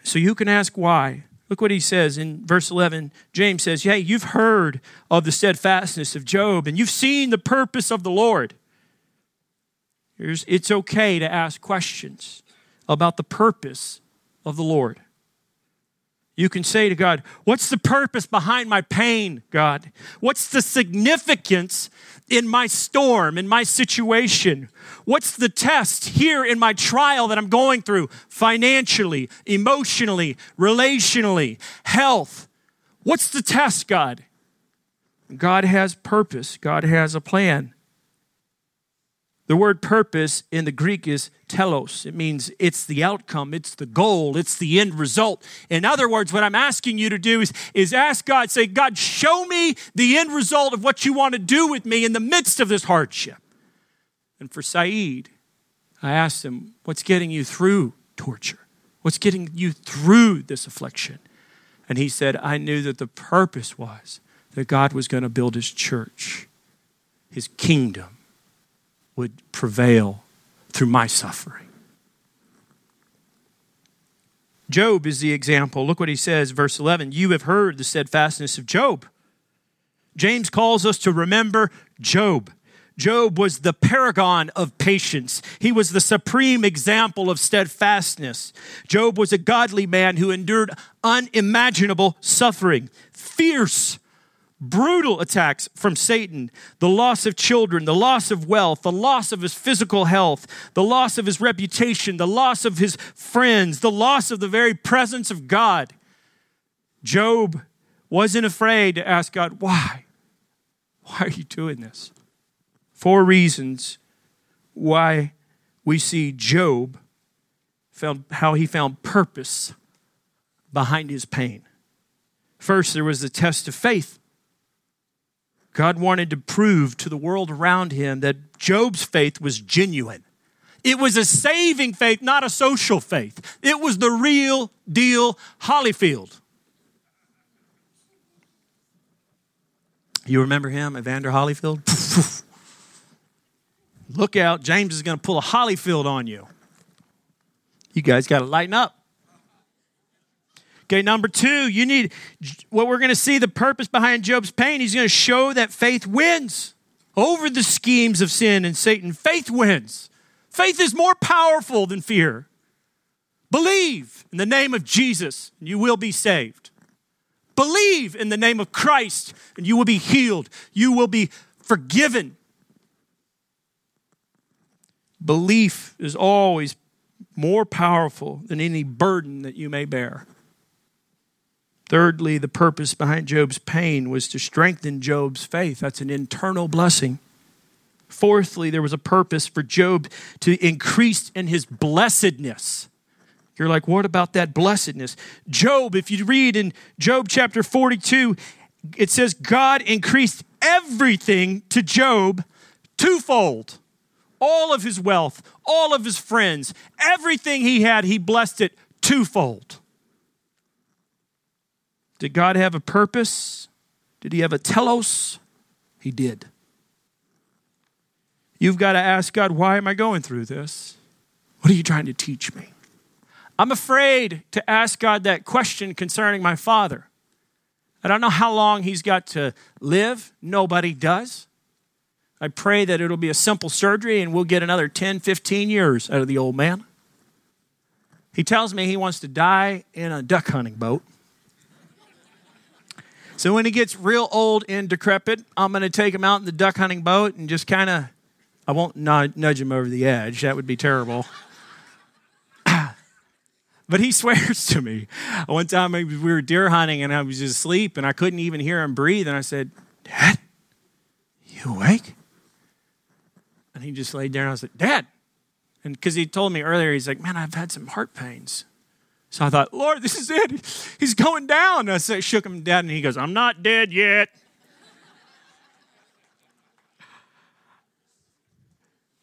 [0.03, 1.25] So you can ask why.
[1.51, 3.11] Look what he says in verse 11.
[3.33, 4.79] James says, Hey, you've heard
[5.11, 8.53] of the steadfastness of Job, and you've seen the purpose of the Lord.
[10.17, 12.41] Here's, it's okay to ask questions
[12.87, 13.99] about the purpose
[14.45, 15.01] of the Lord.
[16.37, 19.91] You can say to God, What's the purpose behind my pain, God?
[20.21, 21.89] What's the significance
[22.31, 24.69] in my storm, in my situation?
[25.03, 32.47] What's the test here in my trial that I'm going through financially, emotionally, relationally, health?
[33.03, 34.23] What's the test, God?
[35.35, 37.73] God has purpose, God has a plan.
[39.51, 42.05] The word purpose in the Greek is telos.
[42.05, 45.45] It means it's the outcome, it's the goal, it's the end result.
[45.69, 48.97] In other words, what I'm asking you to do is, is ask God, say, God,
[48.97, 52.21] show me the end result of what you want to do with me in the
[52.21, 53.39] midst of this hardship.
[54.39, 55.31] And for Saeed,
[56.01, 58.59] I asked him, What's getting you through torture?
[59.01, 61.19] What's getting you through this affliction?
[61.89, 64.21] And he said, I knew that the purpose was
[64.51, 66.47] that God was going to build his church,
[67.29, 68.19] his kingdom
[69.15, 70.23] would prevail
[70.69, 71.67] through my suffering.
[74.69, 75.85] Job is the example.
[75.85, 77.11] Look what he says, verse 11.
[77.11, 79.05] You have heard the steadfastness of Job.
[80.15, 82.51] James calls us to remember Job.
[82.97, 85.41] Job was the paragon of patience.
[85.59, 88.53] He was the supreme example of steadfastness.
[88.87, 90.71] Job was a godly man who endured
[91.03, 93.97] unimaginable suffering, fierce
[94.61, 99.41] brutal attacks from Satan, the loss of children, the loss of wealth, the loss of
[99.41, 100.45] his physical health,
[100.75, 104.75] the loss of his reputation, the loss of his friends, the loss of the very
[104.75, 105.93] presence of God.
[107.03, 107.61] Job
[108.09, 110.05] wasn't afraid to ask God, why?
[111.03, 112.11] Why are you doing this?
[112.93, 113.97] Four reasons
[114.75, 115.33] why
[115.83, 116.99] we see Job
[117.89, 119.73] found how he found purpose
[120.71, 121.63] behind his pain.
[122.59, 124.19] First, there was the test of faith.
[125.73, 130.23] God wanted to prove to the world around him that Job's faith was genuine.
[130.83, 133.57] It was a saving faith, not a social faith.
[133.61, 136.39] It was the real deal Holyfield.
[140.25, 141.81] You remember him, Evander Holyfield?
[144.09, 146.47] Look out, James is going to pull a Holyfield on you.
[147.93, 149.00] You guys got to lighten up.
[150.91, 152.11] Okay, number two, you need
[152.69, 154.81] what we're going to see the purpose behind Job's pain.
[154.81, 156.73] He's going to show that faith wins
[157.15, 159.13] over the schemes of sin and Satan.
[159.13, 160.09] Faith wins.
[160.49, 162.49] Faith is more powerful than fear.
[163.49, 166.71] Believe in the name of Jesus, and you will be saved.
[167.55, 170.49] Believe in the name of Christ, and you will be healed.
[170.73, 171.29] You will be
[171.63, 172.35] forgiven.
[175.23, 176.75] Belief is always
[177.33, 180.27] more powerful than any burden that you may bear.
[181.91, 185.81] Thirdly, the purpose behind Job's pain was to strengthen Job's faith.
[185.81, 187.19] That's an internal blessing.
[188.07, 190.07] Fourthly, there was a purpose for Job
[190.39, 192.87] to increase in his blessedness.
[193.59, 195.17] You're like, what about that blessedness?
[195.49, 198.37] Job, if you read in Job chapter 42,
[198.95, 202.45] it says God increased everything to Job
[202.95, 203.79] twofold
[204.39, 209.80] all of his wealth, all of his friends, everything he had, he blessed it twofold.
[212.21, 213.67] Did God have a purpose?
[214.19, 215.39] Did he have a telos?
[215.99, 216.45] He did.
[218.59, 220.97] You've got to ask God, why am I going through this?
[221.61, 222.73] What are you trying to teach me?
[223.57, 227.07] I'm afraid to ask God that question concerning my father.
[228.03, 230.31] I don't know how long he's got to live.
[230.43, 231.47] Nobody does.
[232.39, 236.07] I pray that it'll be a simple surgery and we'll get another 10, 15 years
[236.11, 236.85] out of the old man.
[238.35, 241.01] He tells me he wants to die in a duck hunting boat.
[243.41, 246.45] So when he gets real old and decrepit, I'm going to take him out in
[246.45, 248.05] the duck hunting boat and just kind of,
[248.67, 250.41] I won't nudge him over the edge.
[250.41, 251.25] That would be terrible.
[253.89, 255.07] but he swears to me.
[255.47, 258.83] One time we were deer hunting and I was asleep and I couldn't even hear
[258.83, 259.27] him breathe.
[259.27, 259.71] And I said,
[260.03, 260.37] Dad,
[261.47, 262.13] you awake?
[263.73, 265.07] And he just laid there and I was like, Dad.
[265.83, 268.65] And because he told me earlier, he's like, Man, I've had some heart pains.
[269.31, 270.51] So I thought, Lord, this is it.
[270.99, 271.87] He's going down.
[271.87, 274.27] I said, shook him down and he goes, I'm not dead yet.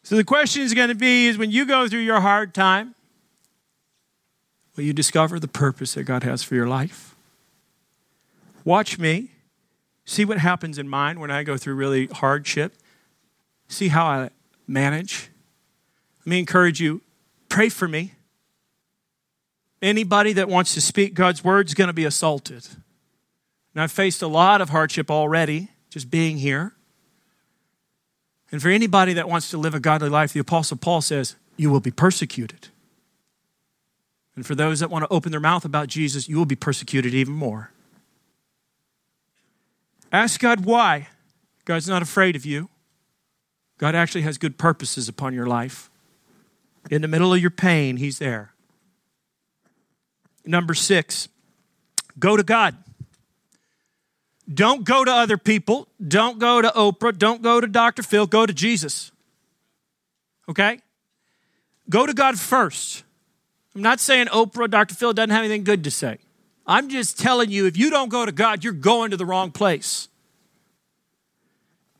[0.01, 2.95] so the question is going to be is when you go through your hard time,
[4.75, 7.15] will you discover the purpose that God has for your life?
[8.65, 9.29] Watch me.
[10.05, 12.73] See what happens in mine when I go through really hardship.
[13.67, 14.31] See how I
[14.67, 15.29] manage.
[16.21, 17.01] Let me encourage you
[17.47, 18.13] pray for me.
[19.81, 22.67] Anybody that wants to speak God's word is going to be assaulted.
[23.73, 26.73] And I've faced a lot of hardship already just being here.
[28.51, 31.69] And for anybody that wants to live a godly life, the Apostle Paul says, you
[31.69, 32.69] will be persecuted.
[34.35, 37.13] And for those that want to open their mouth about Jesus, you will be persecuted
[37.13, 37.71] even more.
[40.11, 41.09] Ask God why.
[41.65, 42.69] God's not afraid of you.
[43.77, 45.89] God actually has good purposes upon your life.
[46.89, 48.53] In the middle of your pain, He's there.
[50.49, 51.29] Number six,
[52.17, 52.75] go to God.
[54.51, 55.87] Don't go to other people.
[56.05, 57.15] Don't go to Oprah.
[57.15, 58.01] Don't go to Dr.
[58.01, 58.25] Phil.
[58.25, 59.11] Go to Jesus.
[60.49, 60.79] Okay?
[61.87, 63.03] Go to God first.
[63.75, 64.95] I'm not saying Oprah, Dr.
[64.95, 66.17] Phil doesn't have anything good to say.
[66.65, 69.51] I'm just telling you if you don't go to God, you're going to the wrong
[69.51, 70.07] place.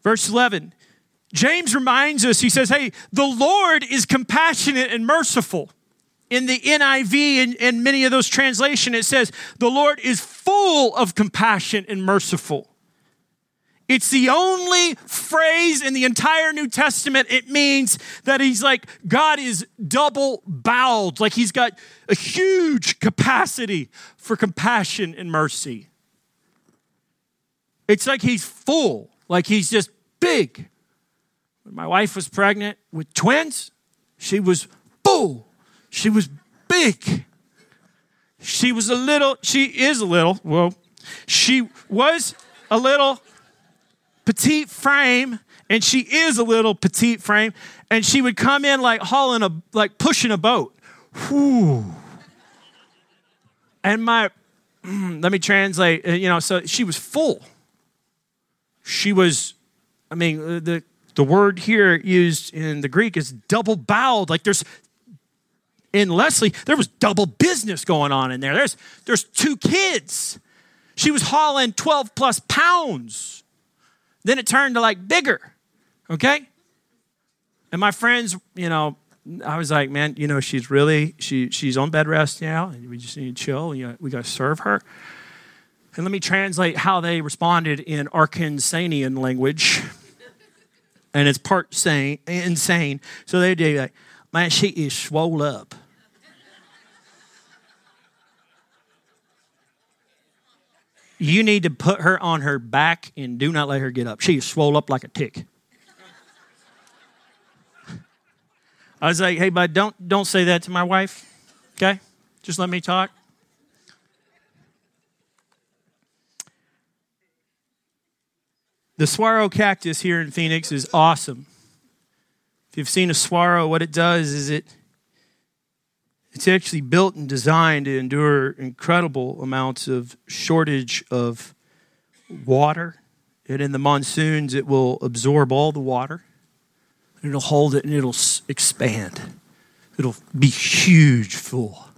[0.01, 0.73] Verse 11
[1.31, 5.69] James reminds us, he says, Hey, the Lord is compassionate and merciful.
[6.29, 11.15] In the NIV and, many of those translations, it says, The Lord is full of
[11.15, 12.69] compassion and merciful.
[13.87, 17.25] It's the only phrase in the entire New Testament.
[17.31, 23.89] It means that he's like, God is double bowed, like he's got a huge capacity
[24.15, 25.89] for compassion and mercy.
[27.87, 30.69] It's like he's full, like he's just big.
[31.63, 33.71] When my wife was pregnant with twins,
[34.19, 34.67] she was
[35.03, 35.48] full.
[35.89, 36.29] She was
[36.67, 37.25] big.
[38.41, 40.73] She was a little, she is a little, well,
[41.27, 42.35] she was
[42.71, 43.19] a little
[44.25, 47.53] petite frame, and she is a little petite frame,
[47.91, 50.73] and she would come in like hauling a, like pushing a boat.
[51.27, 51.85] Whew.
[53.83, 54.29] And my,
[54.83, 57.41] let me translate, uh, you know, so she was full.
[58.83, 59.53] She was,
[60.09, 60.83] I mean, uh, the
[61.15, 64.29] the word here used in the Greek is double bowed.
[64.29, 64.63] Like there's
[65.93, 68.53] in Leslie, there was double business going on in there.
[68.53, 70.39] There's there's two kids.
[70.95, 73.43] She was hauling 12 plus pounds.
[74.23, 75.53] Then it turned to like bigger.
[76.09, 76.47] Okay?
[77.71, 78.97] And my friends, you know,
[79.45, 82.89] I was like, man, you know, she's really she she's on bed rest now, and
[82.89, 83.69] we just need to chill.
[83.69, 84.81] We got, we got to serve her.
[85.95, 89.81] And let me translate how they responded in Arkansanian language
[91.13, 93.01] and it's part sane, insane.
[93.25, 93.93] So they do like,
[94.31, 95.75] man, she is swole up.
[101.19, 104.21] you need to put her on her back and do not let her get up.
[104.21, 105.45] She is swole up like a tick.
[109.01, 111.25] I was like, hey, bud, don't don't say that to my wife.
[111.75, 111.99] Okay?
[112.41, 113.11] Just let me talk.
[118.97, 121.45] The saguaro cactus here in Phoenix is awesome.
[122.79, 124.65] You've seen a saguaro, what it does is it
[126.31, 131.53] It's actually built and designed to endure incredible amounts of shortage of
[132.45, 133.01] water.
[133.49, 136.23] And in the monsoons, it will absorb all the water.
[137.21, 138.15] It'll hold it and it'll
[138.47, 139.41] expand.
[139.97, 141.89] It'll be huge full.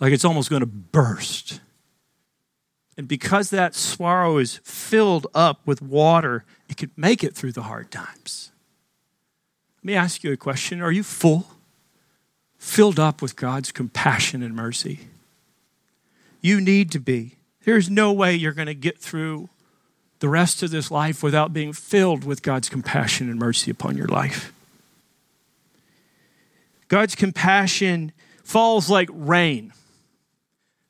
[0.00, 1.60] Like it's almost going to burst.
[2.96, 7.64] And because that swallow is filled up with water, it can make it through the
[7.64, 8.50] hard times.
[9.84, 11.46] Let me ask you a question Are you full?
[12.56, 15.00] Filled up with God's compassion and mercy?
[16.40, 17.36] You need to be.
[17.64, 19.50] There's no way you're going to get through
[20.20, 24.08] the rest of this life without being filled with God's compassion and mercy upon your
[24.08, 24.54] life.
[26.88, 28.12] God's compassion
[28.42, 29.74] falls like rain.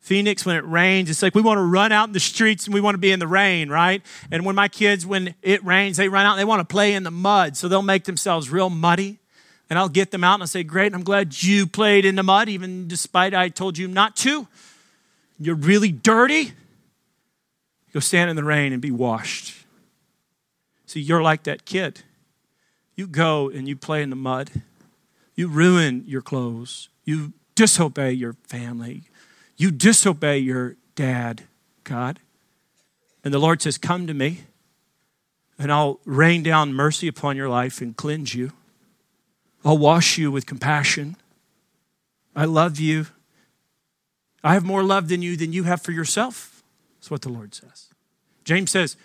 [0.04, 2.74] Phoenix, when it rains, it's like we want to run out in the streets and
[2.74, 4.02] we want to be in the rain, right?
[4.30, 6.92] And when my kids, when it rains, they run out and they want to play
[6.92, 7.56] in the mud.
[7.56, 9.18] So they'll make themselves real muddy.
[9.70, 12.22] And I'll get them out and I'll say, Great, I'm glad you played in the
[12.22, 14.46] mud, even despite I told you not to.
[15.40, 16.52] You're really dirty.
[17.94, 19.64] Go stand in the rain and be washed.
[20.84, 22.02] See, you're like that kid.
[22.94, 24.50] You go and you play in the mud.
[25.34, 26.90] You ruin your clothes.
[27.06, 29.04] You disobey your family
[29.56, 31.44] you disobey your dad,
[31.84, 32.20] God.
[33.22, 34.42] And the Lord says, Come to me,
[35.58, 38.52] and I'll rain down mercy upon your life and cleanse you.
[39.64, 41.16] I'll wash you with compassion.
[42.36, 43.06] I love you.
[44.42, 46.62] I have more love than you than you have for yourself.
[46.98, 47.88] That's what the Lord says.
[48.44, 48.96] James says,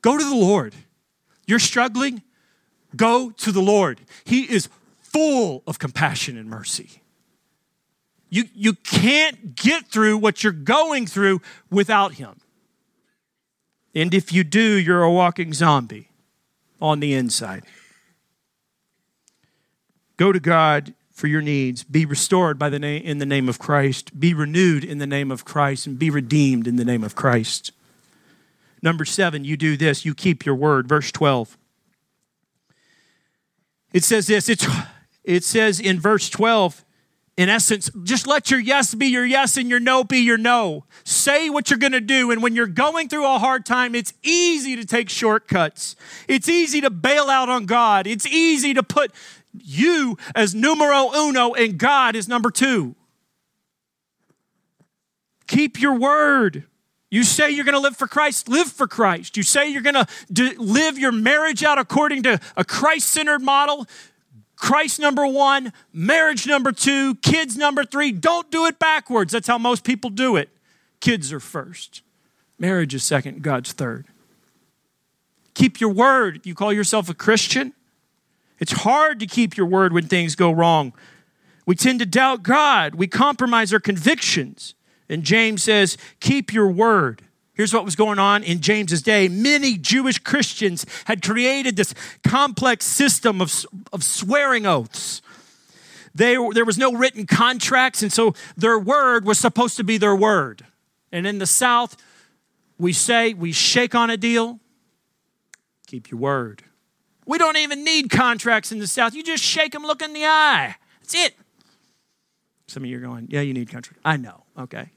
[0.00, 0.74] Go to the Lord.
[1.46, 2.22] You're struggling?
[2.96, 4.00] Go to the Lord.
[4.24, 4.68] He is
[5.00, 7.02] full of compassion and mercy.
[8.34, 12.40] You, you can't get through what you're going through without Him.
[13.94, 16.08] And if you do, you're a walking zombie
[16.82, 17.62] on the inside.
[20.16, 21.84] Go to God for your needs.
[21.84, 24.18] Be restored by the name, in the name of Christ.
[24.18, 27.70] Be renewed in the name of Christ and be redeemed in the name of Christ.
[28.82, 30.04] Number seven, you do this.
[30.04, 30.88] You keep your word.
[30.88, 31.56] Verse 12.
[33.92, 34.48] It says this.
[35.22, 36.84] It says in verse 12,
[37.36, 40.84] in essence, just let your yes be your yes and your no be your no.
[41.02, 42.30] Say what you're going to do.
[42.30, 45.96] And when you're going through a hard time, it's easy to take shortcuts.
[46.28, 48.06] It's easy to bail out on God.
[48.06, 49.12] It's easy to put
[49.52, 52.94] you as numero uno and God as number two.
[55.48, 56.64] Keep your word.
[57.10, 59.36] You say you're going to live for Christ, live for Christ.
[59.36, 60.06] You say you're going to
[60.58, 63.86] live your marriage out according to a Christ centered model,
[64.64, 68.10] Christ number one, marriage number two, kids number three.
[68.12, 69.30] Don't do it backwards.
[69.30, 70.48] That's how most people do it.
[71.00, 72.00] Kids are first,
[72.58, 74.06] marriage is second, God's third.
[75.52, 76.40] Keep your word.
[76.46, 77.74] You call yourself a Christian,
[78.58, 80.94] it's hard to keep your word when things go wrong.
[81.66, 84.74] We tend to doubt God, we compromise our convictions.
[85.10, 87.20] And James says, Keep your word.
[87.54, 89.28] Here's what was going on in James's day.
[89.28, 91.94] Many Jewish Christians had created this
[92.24, 95.22] complex system of, of swearing oaths.
[96.16, 100.14] They, there was no written contracts, and so their word was supposed to be their
[100.14, 100.64] word.
[101.12, 101.96] And in the South,
[102.78, 104.58] we say, we shake on a deal,
[105.86, 106.64] keep your word.
[107.26, 109.14] We don't even need contracts in the South.
[109.14, 110.76] You just shake them, look in the eye.
[111.00, 111.36] That's it.
[112.66, 114.00] Some of you are going, yeah, you need contracts.
[114.04, 114.90] I know, okay.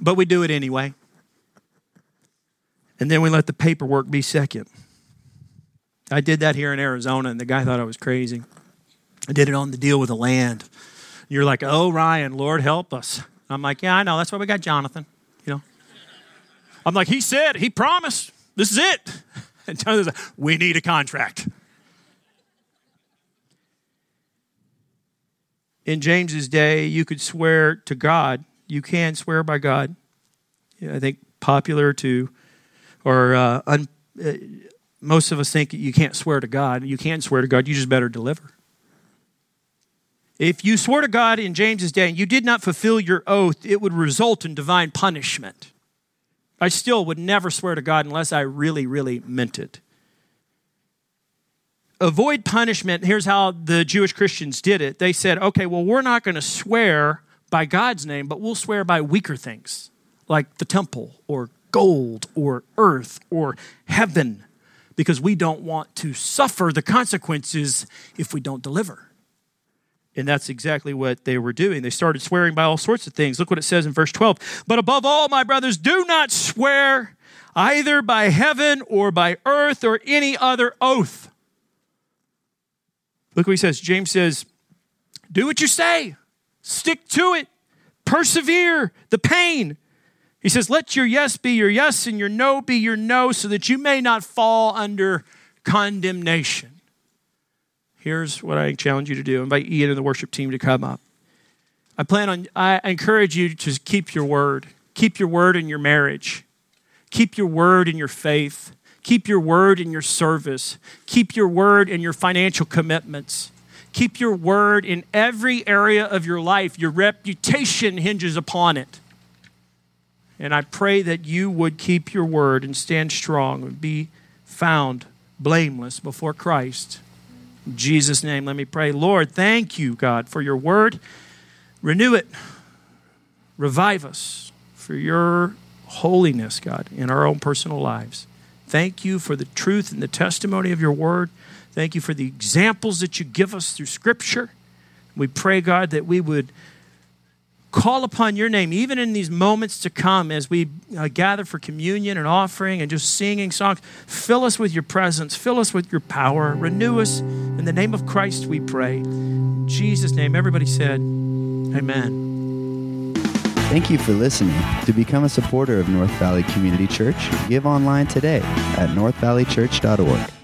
[0.00, 0.94] But we do it anyway.
[2.98, 4.68] And then we let the paperwork be second.
[6.10, 8.42] I did that here in Arizona, and the guy thought I was crazy.
[9.28, 10.64] I did it on the deal with the land.
[11.28, 13.22] You're like, oh, Ryan, Lord help us.
[13.50, 14.16] I'm like, yeah, I know.
[14.16, 15.04] That's why we got Jonathan.
[15.44, 15.62] You know.
[16.84, 18.32] I'm like, he said, he promised.
[18.54, 19.22] This is it.
[19.68, 21.48] And Jonathan's like, we need a contract.
[25.84, 29.96] In James's day, you could swear to God you can swear by God.
[30.82, 32.28] I think popular to,
[33.04, 33.88] or uh, un,
[34.24, 34.32] uh,
[35.00, 36.84] most of us think you can't swear to God.
[36.84, 37.68] You can swear to God.
[37.68, 38.52] You just better deliver.
[40.38, 43.64] If you swore to God in James's day and you did not fulfill your oath,
[43.64, 45.72] it would result in divine punishment.
[46.60, 49.80] I still would never swear to God unless I really, really meant it.
[52.00, 53.04] Avoid punishment.
[53.04, 54.98] Here's how the Jewish Christians did it.
[54.98, 58.84] They said, okay, well, we're not going to swear by God's name, but we'll swear
[58.84, 59.90] by weaker things
[60.28, 64.44] like the temple or gold or earth or heaven
[64.96, 67.86] because we don't want to suffer the consequences
[68.16, 69.10] if we don't deliver.
[70.16, 71.82] And that's exactly what they were doing.
[71.82, 73.38] They started swearing by all sorts of things.
[73.38, 74.64] Look what it says in verse 12.
[74.66, 77.16] But above all, my brothers, do not swear
[77.54, 81.30] either by heaven or by earth or any other oath.
[83.34, 83.78] Look what he says.
[83.78, 84.46] James says,
[85.30, 86.16] Do what you say,
[86.66, 87.48] stick to it,
[88.04, 89.76] persevere the pain.
[90.40, 93.48] He says, Let your yes be your yes and your no be your no, so
[93.48, 95.24] that you may not fall under
[95.64, 96.80] condemnation.
[97.98, 99.42] Here's what I challenge you to do.
[99.42, 101.00] Invite Ian and the worship team to come up.
[101.98, 104.66] I plan on, I encourage you to keep your word.
[104.94, 106.44] Keep your word in your marriage.
[107.10, 108.76] Keep your word in your faith.
[109.02, 110.78] Keep your word in your service.
[111.06, 113.50] Keep your word in your financial commitments.
[113.96, 116.78] Keep your word in every area of your life.
[116.78, 119.00] Your reputation hinges upon it.
[120.38, 124.08] And I pray that you would keep your word and stand strong and be
[124.44, 125.06] found
[125.40, 127.00] blameless before Christ.
[127.66, 128.92] In Jesus' name, let me pray.
[128.92, 131.00] Lord, thank you, God, for your word.
[131.80, 132.28] Renew it,
[133.56, 138.26] revive us for your holiness, God, in our own personal lives.
[138.68, 141.30] Thank you for the truth and the testimony of your word.
[141.76, 144.48] Thank you for the examples that you give us through Scripture.
[145.14, 146.48] We pray, God, that we would
[147.70, 151.58] call upon your name, even in these moments to come as we uh, gather for
[151.58, 153.80] communion and offering and just singing songs.
[154.06, 157.20] Fill us with your presence, fill us with your power, renew us.
[157.20, 158.96] In the name of Christ, we pray.
[158.96, 163.12] In Jesus' name, everybody said, Amen.
[163.68, 164.58] Thank you for listening.
[164.86, 168.40] To become a supporter of North Valley Community Church, give online today
[168.78, 170.35] at northvalleychurch.org.